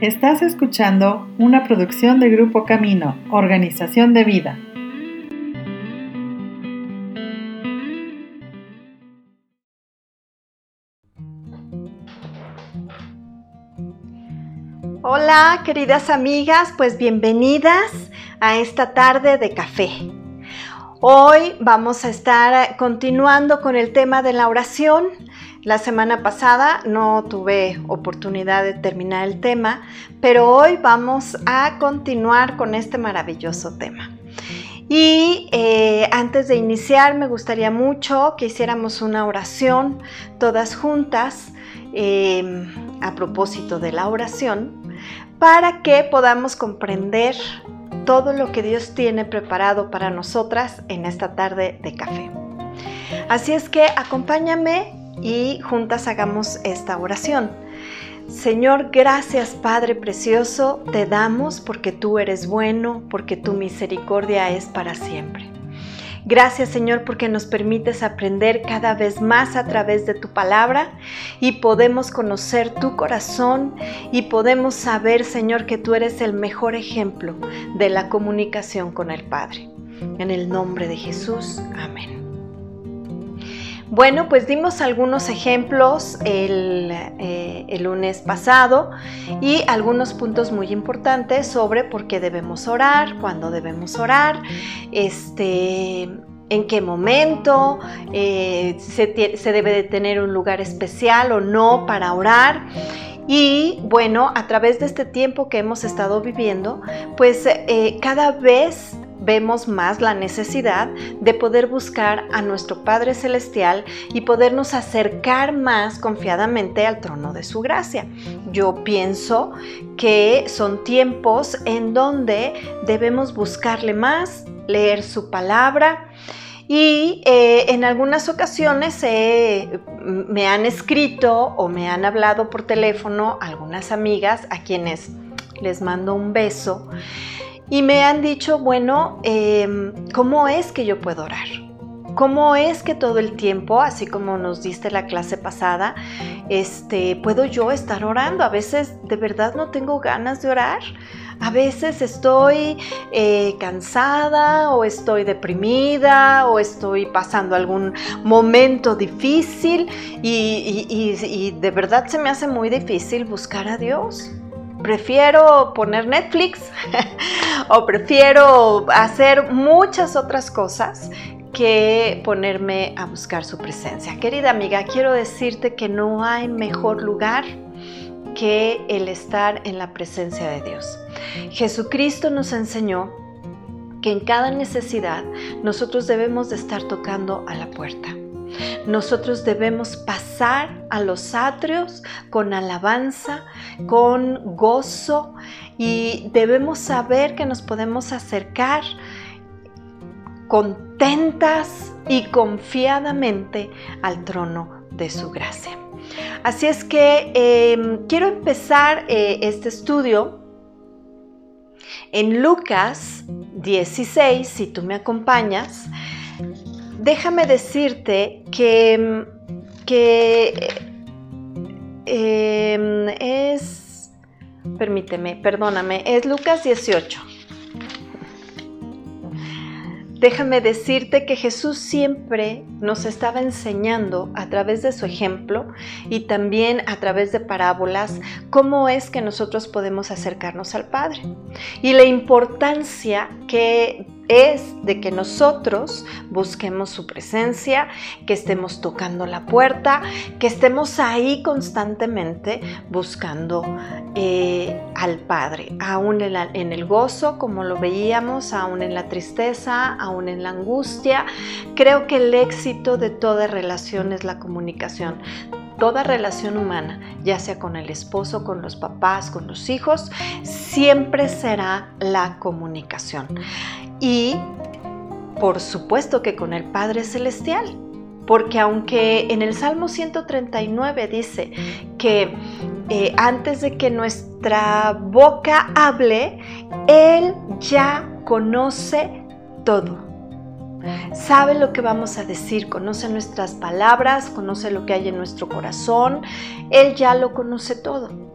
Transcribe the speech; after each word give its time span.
Estás 0.00 0.42
escuchando 0.42 1.28
una 1.38 1.62
producción 1.62 2.18
de 2.18 2.28
Grupo 2.28 2.64
Camino, 2.64 3.16
Organización 3.30 4.12
de 4.12 4.24
Vida. 4.24 4.58
Hola 15.02 15.62
queridas 15.64 16.10
amigas, 16.10 16.74
pues 16.76 16.98
bienvenidas 16.98 18.10
a 18.40 18.56
esta 18.56 18.94
tarde 18.94 19.38
de 19.38 19.54
café. 19.54 19.90
Hoy 21.00 21.54
vamos 21.60 22.04
a 22.04 22.08
estar 22.08 22.76
continuando 22.76 23.60
con 23.60 23.76
el 23.76 23.92
tema 23.92 24.22
de 24.22 24.32
la 24.32 24.48
oración. 24.48 25.04
La 25.64 25.78
semana 25.78 26.22
pasada 26.22 26.82
no 26.84 27.24
tuve 27.24 27.80
oportunidad 27.88 28.64
de 28.64 28.74
terminar 28.74 29.26
el 29.26 29.40
tema, 29.40 29.80
pero 30.20 30.50
hoy 30.50 30.76
vamos 30.76 31.38
a 31.46 31.78
continuar 31.78 32.58
con 32.58 32.74
este 32.74 32.98
maravilloso 32.98 33.78
tema. 33.78 34.10
Y 34.90 35.48
eh, 35.52 36.06
antes 36.12 36.48
de 36.48 36.56
iniciar, 36.56 37.14
me 37.14 37.28
gustaría 37.28 37.70
mucho 37.70 38.34
que 38.36 38.44
hiciéramos 38.44 39.00
una 39.00 39.24
oración 39.24 40.02
todas 40.38 40.76
juntas 40.76 41.54
em, 41.94 42.70
a 43.00 43.14
propósito 43.14 43.78
de 43.78 43.92
la 43.92 44.08
oración, 44.08 44.94
para 45.38 45.80
que 45.80 46.06
podamos 46.10 46.56
comprender 46.56 47.36
todo 48.04 48.34
lo 48.34 48.52
que 48.52 48.62
Dios 48.62 48.94
tiene 48.94 49.24
preparado 49.24 49.90
para 49.90 50.10
nosotras 50.10 50.82
en 50.88 51.06
esta 51.06 51.34
tarde 51.34 51.80
de 51.82 51.94
café. 51.94 52.30
Así 53.30 53.54
es 53.54 53.70
que 53.70 53.86
acompáñame 53.96 55.03
y 55.22 55.60
juntas 55.60 56.08
hagamos 56.08 56.58
esta 56.64 56.98
oración. 56.98 57.50
Señor, 58.28 58.88
gracias 58.90 59.50
Padre 59.50 59.94
Precioso, 59.94 60.82
te 60.92 61.06
damos 61.06 61.60
porque 61.60 61.92
tú 61.92 62.18
eres 62.18 62.46
bueno, 62.46 63.02
porque 63.10 63.36
tu 63.36 63.52
misericordia 63.52 64.50
es 64.50 64.66
para 64.66 64.94
siempre. 64.94 65.50
Gracias 66.26 66.70
Señor 66.70 67.04
porque 67.04 67.28
nos 67.28 67.44
permites 67.44 68.02
aprender 68.02 68.62
cada 68.62 68.94
vez 68.94 69.20
más 69.20 69.56
a 69.56 69.66
través 69.66 70.06
de 70.06 70.14
tu 70.14 70.28
palabra 70.28 70.92
y 71.38 71.52
podemos 71.52 72.10
conocer 72.10 72.70
tu 72.70 72.96
corazón 72.96 73.74
y 74.10 74.22
podemos 74.22 74.74
saber 74.74 75.24
Señor 75.24 75.66
que 75.66 75.76
tú 75.76 75.94
eres 75.94 76.22
el 76.22 76.32
mejor 76.32 76.74
ejemplo 76.74 77.34
de 77.76 77.90
la 77.90 78.08
comunicación 78.08 78.90
con 78.90 79.10
el 79.10 79.24
Padre. 79.24 79.68
En 80.18 80.30
el 80.30 80.48
nombre 80.48 80.88
de 80.88 80.96
Jesús, 80.96 81.60
amén. 81.76 82.23
Bueno, 83.88 84.28
pues 84.28 84.46
dimos 84.46 84.80
algunos 84.80 85.28
ejemplos 85.28 86.18
eh, 86.24 87.66
el, 87.68 87.82
lunes 87.82 88.18
pasado 88.18 88.90
y 89.42 89.62
algunos 89.66 90.14
puntos 90.14 90.52
muy 90.52 90.68
importantes 90.68 91.46
sobre 91.46 91.84
por 91.84 92.06
qué 92.06 92.18
debemos 92.18 92.66
orar, 92.66 93.18
cuándo 93.20 93.50
debemos 93.50 93.98
orar, 93.98 94.40
este, 94.90 96.08
en 96.48 96.66
qué 96.66 96.80
momento 96.80 97.78
eh, 98.12 98.76
se, 98.78 99.36
se, 99.36 99.52
debe 99.52 99.72
de 99.72 99.82
tener 99.82 100.22
un 100.22 100.32
lugar 100.32 100.62
especial 100.62 101.32
o 101.32 101.40
no 101.40 101.84
para 101.86 102.14
orar. 102.14 102.66
Y 103.26 103.80
bueno, 103.82 104.32
a 104.34 104.46
través 104.46 104.78
de 104.80 104.86
este 104.86 105.04
tiempo 105.04 105.48
que 105.48 105.58
hemos 105.58 105.84
estado 105.84 106.20
viviendo, 106.20 106.82
pues 107.16 107.46
eh, 107.46 107.98
cada 108.00 108.32
vez 108.32 108.96
vemos 109.24 109.68
más 109.68 110.00
la 110.00 110.14
necesidad 110.14 110.88
de 111.20 111.34
poder 111.34 111.66
buscar 111.66 112.24
a 112.32 112.42
nuestro 112.42 112.84
Padre 112.84 113.14
Celestial 113.14 113.84
y 114.12 114.22
podernos 114.22 114.74
acercar 114.74 115.52
más 115.52 115.98
confiadamente 115.98 116.86
al 116.86 117.00
trono 117.00 117.32
de 117.32 117.42
su 117.42 117.60
gracia. 117.60 118.06
Yo 118.52 118.84
pienso 118.84 119.52
que 119.96 120.44
son 120.48 120.84
tiempos 120.84 121.58
en 121.64 121.94
donde 121.94 122.52
debemos 122.86 123.34
buscarle 123.34 123.94
más, 123.94 124.44
leer 124.66 125.02
su 125.02 125.30
palabra. 125.30 126.08
Y 126.66 127.22
eh, 127.26 127.66
en 127.68 127.84
algunas 127.84 128.30
ocasiones 128.30 129.04
me 130.02 130.46
han 130.46 130.64
escrito 130.64 131.54
o 131.56 131.68
me 131.68 131.90
han 131.90 132.06
hablado 132.06 132.48
por 132.48 132.62
teléfono 132.62 133.38
algunas 133.42 133.92
amigas 133.92 134.46
a 134.48 134.62
quienes 134.62 135.10
les 135.60 135.82
mando 135.82 136.14
un 136.14 136.32
beso 136.32 136.88
y 137.70 137.82
me 137.82 138.04
han 138.04 138.22
dicho, 138.22 138.58
bueno, 138.58 139.20
em, 139.22 139.92
¿cómo 140.12 140.48
es 140.48 140.72
que 140.72 140.84
yo 140.84 141.00
puedo 141.00 141.24
orar? 141.24 141.46
¿Cómo 142.14 142.54
es 142.54 142.84
que 142.84 142.94
todo 142.94 143.18
el 143.18 143.32
tiempo, 143.32 143.80
así 143.80 144.06
como 144.06 144.38
nos 144.38 144.62
diste 144.62 144.90
la 144.90 145.06
clase 145.06 145.36
pasada, 145.36 145.96
este, 146.48 147.16
puedo 147.16 147.44
yo 147.44 147.72
estar 147.72 148.04
orando? 148.04 148.44
A 148.44 148.50
veces 148.50 148.94
de 149.04 149.16
verdad 149.16 149.54
no 149.56 149.70
tengo 149.70 149.98
ganas 149.98 150.40
de 150.40 150.50
orar. 150.50 150.80
A 151.40 151.50
veces 151.50 152.00
estoy 152.02 152.78
eh, 153.10 153.56
cansada 153.58 154.70
o 154.70 154.84
estoy 154.84 155.24
deprimida 155.24 156.46
o 156.46 156.60
estoy 156.60 157.06
pasando 157.06 157.56
algún 157.56 157.92
momento 158.22 158.94
difícil 158.94 159.88
y 160.22 161.50
de 161.60 161.70
verdad 161.72 162.06
se 162.06 162.18
me 162.18 162.30
hace 162.30 162.46
muy 162.46 162.70
difícil 162.70 163.24
buscar 163.24 163.66
a 163.66 163.76
Dios 163.76 164.30
prefiero 164.84 165.72
poner 165.74 166.06
Netflix 166.06 166.70
o 167.68 167.86
prefiero 167.86 168.86
hacer 168.92 169.50
muchas 169.50 170.14
otras 170.14 170.50
cosas 170.50 171.10
que 171.52 172.20
ponerme 172.24 172.94
a 172.96 173.06
buscar 173.06 173.44
su 173.44 173.56
presencia. 173.56 174.20
Querida 174.20 174.50
amiga, 174.50 174.84
quiero 174.84 175.12
decirte 175.12 175.74
que 175.74 175.88
no 175.88 176.22
hay 176.22 176.48
mejor 176.48 177.02
lugar 177.02 177.44
que 178.34 178.84
el 178.88 179.08
estar 179.08 179.62
en 179.64 179.78
la 179.78 179.92
presencia 179.92 180.48
de 180.50 180.60
Dios. 180.60 180.98
Jesucristo 181.50 182.28
nos 182.30 182.52
enseñó 182.52 183.10
que 184.02 184.12
en 184.12 184.20
cada 184.20 184.50
necesidad 184.50 185.24
nosotros 185.62 186.06
debemos 186.06 186.50
de 186.50 186.56
estar 186.56 186.82
tocando 186.82 187.44
a 187.48 187.54
la 187.54 187.70
puerta. 187.70 188.14
Nosotros 188.86 189.44
debemos 189.44 189.96
pasar 189.96 190.84
a 190.90 191.00
los 191.00 191.34
atrios 191.34 192.02
con 192.30 192.52
alabanza, 192.52 193.44
con 193.86 194.56
gozo 194.56 195.34
y 195.78 196.28
debemos 196.32 196.78
saber 196.78 197.34
que 197.34 197.46
nos 197.46 197.62
podemos 197.62 198.12
acercar 198.12 198.82
contentas 200.48 201.92
y 202.08 202.24
confiadamente 202.24 203.70
al 204.02 204.24
trono 204.24 204.84
de 204.90 205.10
su 205.10 205.30
gracia. 205.30 205.72
Así 206.42 206.66
es 206.66 206.84
que 206.84 207.32
em, 207.34 208.06
quiero 208.06 208.28
empezar 208.28 209.04
eh, 209.08 209.38
este 209.42 209.68
estudio 209.68 210.40
en 212.12 212.42
Lucas 212.42 213.24
16, 213.26 214.46
si 214.46 214.66
tú 214.66 214.82
me 214.82 214.94
acompañas 214.94 215.88
déjame 217.04 217.46
decirte 217.46 218.44
que, 218.50 219.26
que 219.84 220.54
em, 222.06 223.08
es, 223.20 224.10
permíteme, 224.78 225.36
perdóname, 225.36 226.02
es 226.06 226.24
Lucas 226.24 226.64
18. 226.64 227.20
Déjame 230.18 230.62
decirte 230.62 231.26
que 231.26 231.36
Jesús 231.36 231.76
siempre 231.76 232.64
nos 232.80 233.04
estaba 233.04 233.42
enseñando 233.42 234.32
a 234.34 234.48
través 234.48 234.80
de 234.80 234.92
su 234.92 235.04
ejemplo 235.04 235.66
y 236.08 236.20
también 236.20 236.80
a 236.86 236.96
través 236.96 237.30
de 237.30 237.40
parábolas 237.40 238.20
cómo 238.48 238.88
es 238.88 239.10
que 239.10 239.20
nosotros 239.20 239.68
podemos 239.68 240.10
acercarnos 240.10 240.74
al 240.74 240.88
Padre 240.88 241.20
y 241.82 241.92
la 241.92 242.04
importancia 242.04 243.28
que 243.48 244.06
es 244.28 244.62
de 244.82 245.00
que 245.00 245.10
nosotros 245.10 246.04
busquemos 246.30 246.90
su 246.90 247.06
presencia, 247.06 247.88
que 248.26 248.32
estemos 248.32 248.80
tocando 248.80 249.26
la 249.26 249.46
puerta, 249.46 250.02
que 250.38 250.46
estemos 250.46 250.98
ahí 250.98 251.42
constantemente 251.42 252.60
buscando 252.90 253.64
eh, 254.14 254.80
al 254.94 255.18
Padre, 255.18 255.76
aún 255.80 256.20
en, 256.20 256.36
en, 256.36 256.72
el 256.72 256.84
gozo, 256.86 257.38
como 257.38 257.64
lo 257.64 257.78
veíamos, 257.78 258.52
aún 258.52 258.82
en 258.82 258.94
la 258.94 259.08
tristeza, 259.08 259.94
aún 259.94 260.28
en 260.28 260.42
la 260.42 260.50
angustia. 260.50 261.26
Creo 261.74 262.06
que 262.06 262.16
el 262.16 262.34
éxito 262.34 262.96
de 262.96 263.10
toda 263.10 263.46
relación 263.46 264.12
es 264.12 264.24
la 264.24 264.38
comunicación 264.38 265.22
toda 265.78 266.04
relación 266.04 266.56
humana, 266.56 267.00
ya 267.24 267.38
sea 267.38 267.58
con 267.58 267.76
el 267.76 267.90
esposo, 267.90 268.44
con 268.44 268.62
los 268.62 268.76
papás, 268.76 269.30
con 269.30 269.46
los 269.46 269.68
hijos, 269.68 270.10
siempre 270.42 271.28
será 271.28 271.90
la 271.98 272.38
comunicación 272.38 273.40
y 274.04 274.38
por 275.40 275.60
supuesto 275.60 276.20
que 276.20 276.36
con 276.36 276.52
el 276.52 276.64
Padre 276.64 277.04
Celestial. 277.04 277.64
Porque 278.26 278.58
aunque 278.58 279.32
en 279.32 279.42
el 279.42 279.54
Salmo 279.54 279.88
139 279.88 281.08
dice 281.08 281.52
que 281.98 282.34
eh, 282.88 283.14
antes 283.16 283.60
de 283.60 283.76
que 283.76 283.90
nuestra 283.90 284.98
boca 284.98 285.70
hable, 285.74 286.38
Él 286.86 287.34
ya 287.60 288.08
conoce 288.24 289.22
todo. 289.64 289.98
Sabe 291.14 291.54
lo 291.54 291.72
que 291.72 291.80
vamos 291.80 292.18
a 292.18 292.24
decir, 292.24 292.68
conoce 292.68 293.08
nuestras 293.08 293.52
palabras, 293.52 294.28
conoce 294.30 294.70
lo 294.70 294.84
que 294.84 294.94
hay 294.94 295.08
en 295.08 295.16
nuestro 295.16 295.48
corazón, 295.48 296.22
Él 296.70 296.94
ya 296.94 297.14
lo 297.14 297.32
conoce 297.32 297.74
todo. 297.74 298.33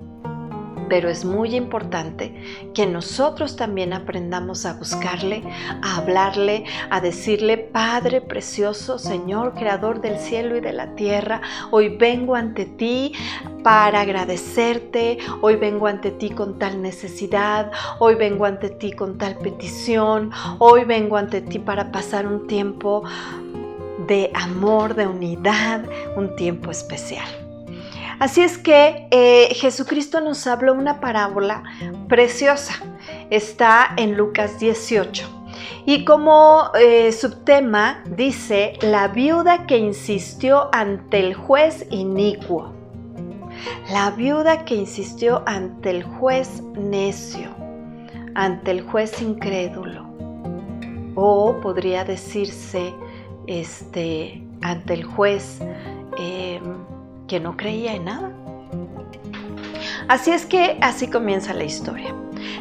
Pero 0.90 1.10
es 1.10 1.24
muy 1.24 1.56
importante 1.56 2.34
que 2.74 2.86
nosotros 2.86 3.56
también 3.56 3.94
aprendamos 3.94 4.66
a 4.66 4.74
buscarle, 4.74 5.44
a 5.82 5.98
hablarle, 5.98 6.66
a 6.90 7.00
decirle, 7.00 7.58
Padre 7.58 8.22
precioso, 8.22 8.98
Señor, 8.98 9.54
Creador 9.54 10.02
del 10.02 10.18
cielo 10.18 10.58
y 10.58 10.62
de 10.62 10.74
la 10.74 10.96
tierra, 10.96 11.42
hoy 11.72 11.96
vengo 11.96 12.36
ante 12.36 12.66
ti 12.66 13.14
para 13.64 14.02
agradecerte, 14.02 15.20
hoy 15.42 15.56
vengo 15.56 15.88
ante 15.88 16.12
ti 16.12 16.32
con 16.32 16.58
tal 16.58 16.82
necesidad, 16.82 17.72
hoy 18.00 18.16
vengo 18.16 18.46
ante 18.46 18.70
ti 18.70 18.92
con 18.92 19.18
tal 19.18 19.38
petición, 19.38 20.32
hoy 20.58 20.86
vengo 20.86 21.18
ante 21.18 21.42
ti 21.42 21.60
para 21.60 21.92
pasar 21.92 22.26
un 22.26 22.48
tiempo 22.48 23.04
de 24.08 24.32
amor, 24.34 24.96
de 24.96 25.06
unidad, 25.06 25.84
un 26.16 26.36
tiempo 26.36 26.72
especial. 26.72 27.49
Así 28.20 28.42
es 28.42 28.58
que 28.58 29.08
eh, 29.12 29.50
Jesucristo 29.56 30.20
nos 30.20 30.46
habló 30.46 30.74
una 30.74 31.00
parábola 31.00 31.64
preciosa. 32.08 32.74
Está 33.30 33.94
en 33.96 34.18
Lucas 34.18 34.60
18. 34.60 35.40
Y 35.86 36.06
como 36.06 36.72
eh, 36.80 37.12
subtema 37.14 38.04
dice, 38.16 38.74
la 38.82 39.08
viuda 39.08 39.66
que 39.66 39.78
insistió 39.78 40.70
ante 40.74 41.20
el 41.20 41.34
juez 41.34 41.88
inicuo. 41.90 42.74
La 43.92 44.12
viuda 44.12 44.66
que 44.66 44.76
insistió 44.76 45.42
ante 45.46 45.90
el 45.90 46.04
juez 46.04 46.62
necio, 46.78 47.50
ante 48.36 48.72
el 48.72 48.82
juez 48.82 49.22
incrédulo. 49.22 50.08
O 51.16 51.60
podría 51.62 52.04
decirse, 52.06 52.94
este, 53.48 54.44
ante 54.62 54.94
el 54.94 55.04
juez 55.04 55.60
em, 56.18 56.86
que 57.30 57.40
no 57.40 57.56
creía 57.56 57.94
en 57.94 58.06
nada. 58.06 58.32
Así 60.10 60.32
es 60.32 60.46
que 60.46 60.78
así 60.82 61.08
comienza 61.08 61.54
la 61.54 61.64
historia. 61.64 62.14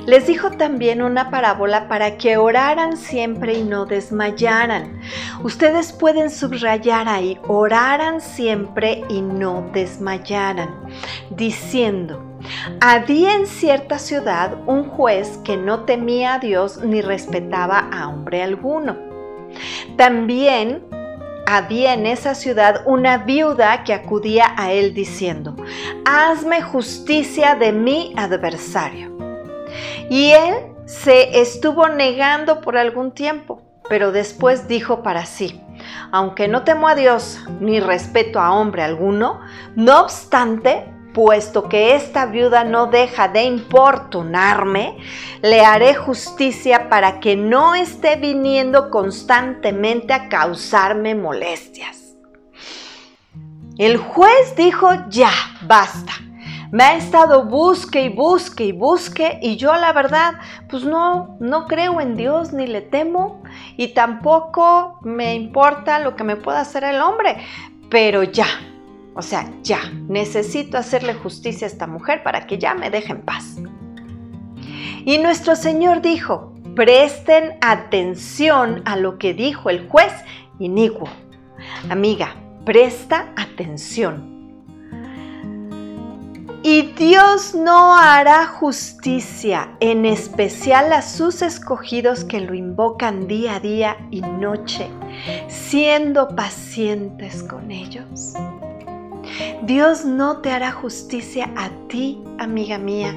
Les 0.06 0.26
dijo 0.26 0.50
también 0.50 1.02
una 1.02 1.30
parábola 1.30 1.88
para 1.88 2.16
que 2.16 2.36
oraran 2.36 2.96
siempre 2.96 3.54
y 3.54 3.62
no 3.62 3.86
desmayaran. 3.86 5.00
Ustedes 5.42 5.92
pueden 5.92 6.30
subrayar 6.30 7.08
ahí, 7.08 7.38
oraran 7.46 8.20
siempre 8.20 9.02
y 9.08 9.20
no 9.20 9.70
desmayaran, 9.72 10.74
diciendo, 11.30 12.22
había 12.80 13.34
en 13.34 13.46
cierta 13.46 13.98
ciudad 13.98 14.58
un 14.66 14.84
juez 14.84 15.38
que 15.44 15.56
no 15.56 15.84
temía 15.84 16.34
a 16.34 16.38
Dios 16.38 16.82
ni 16.82 17.00
respetaba 17.00 17.78
a 17.78 18.08
hombre 18.08 18.42
alguno. 18.42 18.96
También 19.96 20.82
había 21.50 21.94
en 21.94 22.04
esa 22.04 22.34
ciudad 22.34 22.82
una 22.84 23.16
viuda 23.16 23.82
que 23.82 23.94
acudía 23.94 24.52
a 24.58 24.70
él 24.70 24.92
diciendo, 24.92 25.56
hazme 26.04 26.60
justicia 26.60 27.54
de 27.54 27.72
mi 27.72 28.12
adversario. 28.18 29.16
Y 30.10 30.32
él 30.32 30.54
se 30.84 31.40
estuvo 31.40 31.88
negando 31.88 32.60
por 32.60 32.76
algún 32.76 33.12
tiempo, 33.12 33.62
pero 33.88 34.12
después 34.12 34.68
dijo 34.68 35.02
para 35.02 35.24
sí, 35.24 35.58
aunque 36.12 36.48
no 36.48 36.64
temo 36.64 36.86
a 36.86 36.94
Dios 36.94 37.40
ni 37.60 37.80
respeto 37.80 38.40
a 38.40 38.52
hombre 38.52 38.82
alguno, 38.82 39.40
no 39.74 40.02
obstante, 40.02 40.84
puesto 41.18 41.68
que 41.68 41.96
esta 41.96 42.26
viuda 42.26 42.62
no 42.62 42.86
deja 42.86 43.26
de 43.26 43.42
importunarme, 43.42 44.98
le 45.42 45.62
haré 45.62 45.96
justicia 45.96 46.88
para 46.88 47.18
que 47.18 47.34
no 47.34 47.74
esté 47.74 48.14
viniendo 48.14 48.88
constantemente 48.88 50.12
a 50.12 50.28
causarme 50.28 51.16
molestias. 51.16 52.14
El 53.78 53.96
juez 53.96 54.54
dijo, 54.56 54.90
ya, 55.08 55.32
basta. 55.62 56.12
Me 56.70 56.84
ha 56.84 56.94
estado 56.94 57.46
busque 57.46 58.02
y 58.02 58.10
busque 58.10 58.66
y 58.66 58.72
busque 58.72 59.40
y 59.42 59.56
yo 59.56 59.74
la 59.74 59.92
verdad 59.92 60.34
pues 60.70 60.84
no, 60.84 61.36
no 61.40 61.66
creo 61.66 62.00
en 62.00 62.14
Dios 62.14 62.52
ni 62.52 62.68
le 62.68 62.82
temo 62.82 63.42
y 63.76 63.88
tampoco 63.88 65.00
me 65.02 65.34
importa 65.34 65.98
lo 65.98 66.14
que 66.14 66.22
me 66.22 66.36
pueda 66.36 66.60
hacer 66.60 66.84
el 66.84 67.00
hombre, 67.00 67.38
pero 67.88 68.22
ya, 68.22 68.46
o 69.18 69.22
sea, 69.22 69.50
ya, 69.64 69.80
necesito 70.06 70.78
hacerle 70.78 71.12
justicia 71.12 71.66
a 71.66 71.70
esta 71.70 71.88
mujer 71.88 72.22
para 72.22 72.46
que 72.46 72.56
ya 72.56 72.74
me 72.74 72.88
deje 72.88 73.10
en 73.10 73.22
paz. 73.22 73.56
Y 75.04 75.18
nuestro 75.18 75.56
Señor 75.56 76.02
dijo, 76.02 76.54
presten 76.76 77.58
atención 77.60 78.80
a 78.84 78.94
lo 78.94 79.18
que 79.18 79.34
dijo 79.34 79.70
el 79.70 79.88
juez 79.88 80.12
inicuo. 80.60 81.08
Amiga, 81.90 82.36
presta 82.64 83.32
atención. 83.34 84.38
Y 86.62 86.82
Dios 86.82 87.56
no 87.56 87.96
hará 87.96 88.46
justicia, 88.46 89.76
en 89.80 90.06
especial 90.06 90.92
a 90.92 91.02
sus 91.02 91.42
escogidos 91.42 92.22
que 92.22 92.38
lo 92.38 92.54
invocan 92.54 93.26
día 93.26 93.56
a 93.56 93.60
día 93.60 93.96
y 94.12 94.20
noche, 94.20 94.88
siendo 95.48 96.28
pacientes 96.36 97.42
con 97.42 97.72
ellos. 97.72 98.34
Dios 99.62 100.04
no 100.04 100.38
te 100.38 100.50
hará 100.50 100.72
justicia 100.72 101.50
a 101.56 101.70
ti, 101.88 102.22
amiga 102.38 102.78
mía, 102.78 103.14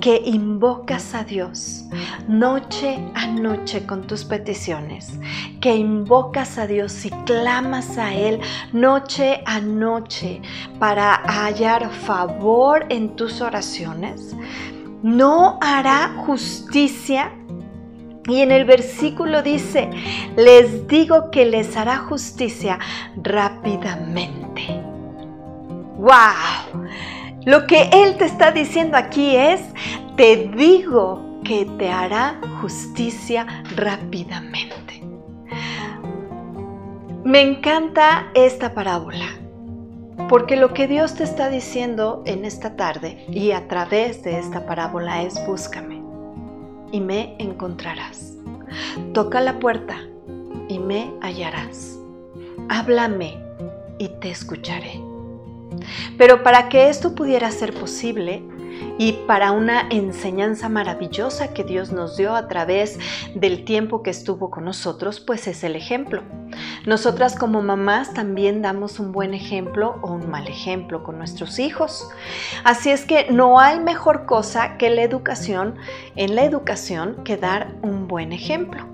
que 0.00 0.22
invocas 0.24 1.14
a 1.14 1.24
Dios 1.24 1.84
noche 2.28 2.98
a 3.14 3.26
noche 3.26 3.86
con 3.86 4.06
tus 4.06 4.24
peticiones, 4.24 5.18
que 5.60 5.74
invocas 5.74 6.58
a 6.58 6.66
Dios 6.66 7.04
y 7.04 7.10
clamas 7.24 7.98
a 7.98 8.14
Él 8.14 8.40
noche 8.72 9.42
a 9.46 9.60
noche 9.60 10.40
para 10.78 11.16
hallar 11.16 11.90
favor 11.90 12.86
en 12.88 13.16
tus 13.16 13.40
oraciones. 13.40 14.34
No 15.02 15.58
hará 15.60 16.14
justicia 16.26 17.32
y 18.28 18.40
en 18.40 18.52
el 18.52 18.64
versículo 18.64 19.42
dice, 19.42 19.90
les 20.36 20.86
digo 20.86 21.30
que 21.30 21.46
les 21.46 21.76
hará 21.76 21.96
justicia 21.98 22.78
rápidamente. 23.16 24.79
¡Wow! 26.00 26.86
Lo 27.44 27.66
que 27.66 27.90
Él 27.92 28.16
te 28.16 28.24
está 28.24 28.52
diciendo 28.52 28.96
aquí 28.96 29.36
es, 29.36 29.60
te 30.16 30.48
digo 30.56 31.40
que 31.44 31.66
te 31.78 31.90
hará 31.90 32.40
justicia 32.62 33.46
rápidamente. 33.76 35.02
Me 37.22 37.42
encanta 37.42 38.30
esta 38.34 38.72
parábola, 38.72 39.26
porque 40.30 40.56
lo 40.56 40.72
que 40.72 40.88
Dios 40.88 41.16
te 41.16 41.24
está 41.24 41.50
diciendo 41.50 42.22
en 42.24 42.46
esta 42.46 42.76
tarde 42.76 43.26
y 43.28 43.50
a 43.50 43.68
través 43.68 44.22
de 44.22 44.38
esta 44.38 44.64
parábola 44.64 45.22
es 45.22 45.34
búscame 45.46 46.02
y 46.92 47.00
me 47.02 47.36
encontrarás. 47.38 48.38
Toca 49.12 49.42
la 49.42 49.58
puerta 49.58 49.98
y 50.66 50.78
me 50.78 51.12
hallarás. 51.20 51.98
Háblame 52.70 53.36
y 53.98 54.08
te 54.08 54.30
escucharé. 54.30 55.09
Pero 56.18 56.42
para 56.42 56.68
que 56.68 56.88
esto 56.88 57.14
pudiera 57.14 57.50
ser 57.50 57.72
posible, 57.74 58.42
y 58.98 59.12
para 59.26 59.52
una 59.52 59.88
enseñanza 59.90 60.68
maravillosa 60.68 61.54
que 61.54 61.64
Dios 61.64 61.92
nos 61.92 62.16
dio 62.16 62.34
a 62.34 62.48
través 62.48 62.98
del 63.34 63.64
tiempo 63.64 64.02
que 64.02 64.10
estuvo 64.10 64.50
con 64.50 64.64
nosotros, 64.64 65.20
pues 65.20 65.46
es 65.46 65.64
el 65.64 65.76
ejemplo. 65.76 66.22
Nosotras 66.86 67.34
como 67.34 67.62
mamás 67.62 68.12
también 68.12 68.62
damos 68.62 68.98
un 68.98 69.12
buen 69.12 69.34
ejemplo 69.34 69.98
o 70.02 70.12
un 70.12 70.30
mal 70.30 70.46
ejemplo 70.48 71.02
con 71.02 71.18
nuestros 71.18 71.58
hijos. 71.58 72.08
Así 72.64 72.90
es 72.90 73.04
que 73.04 73.30
no 73.30 73.58
hay 73.58 73.80
mejor 73.80 74.26
cosa 74.26 74.76
que 74.76 74.90
la 74.90 75.02
educación, 75.02 75.76
en 76.16 76.34
la 76.34 76.44
educación, 76.44 77.22
que 77.24 77.36
dar 77.36 77.74
un 77.82 78.06
buen 78.06 78.32
ejemplo. 78.32 78.86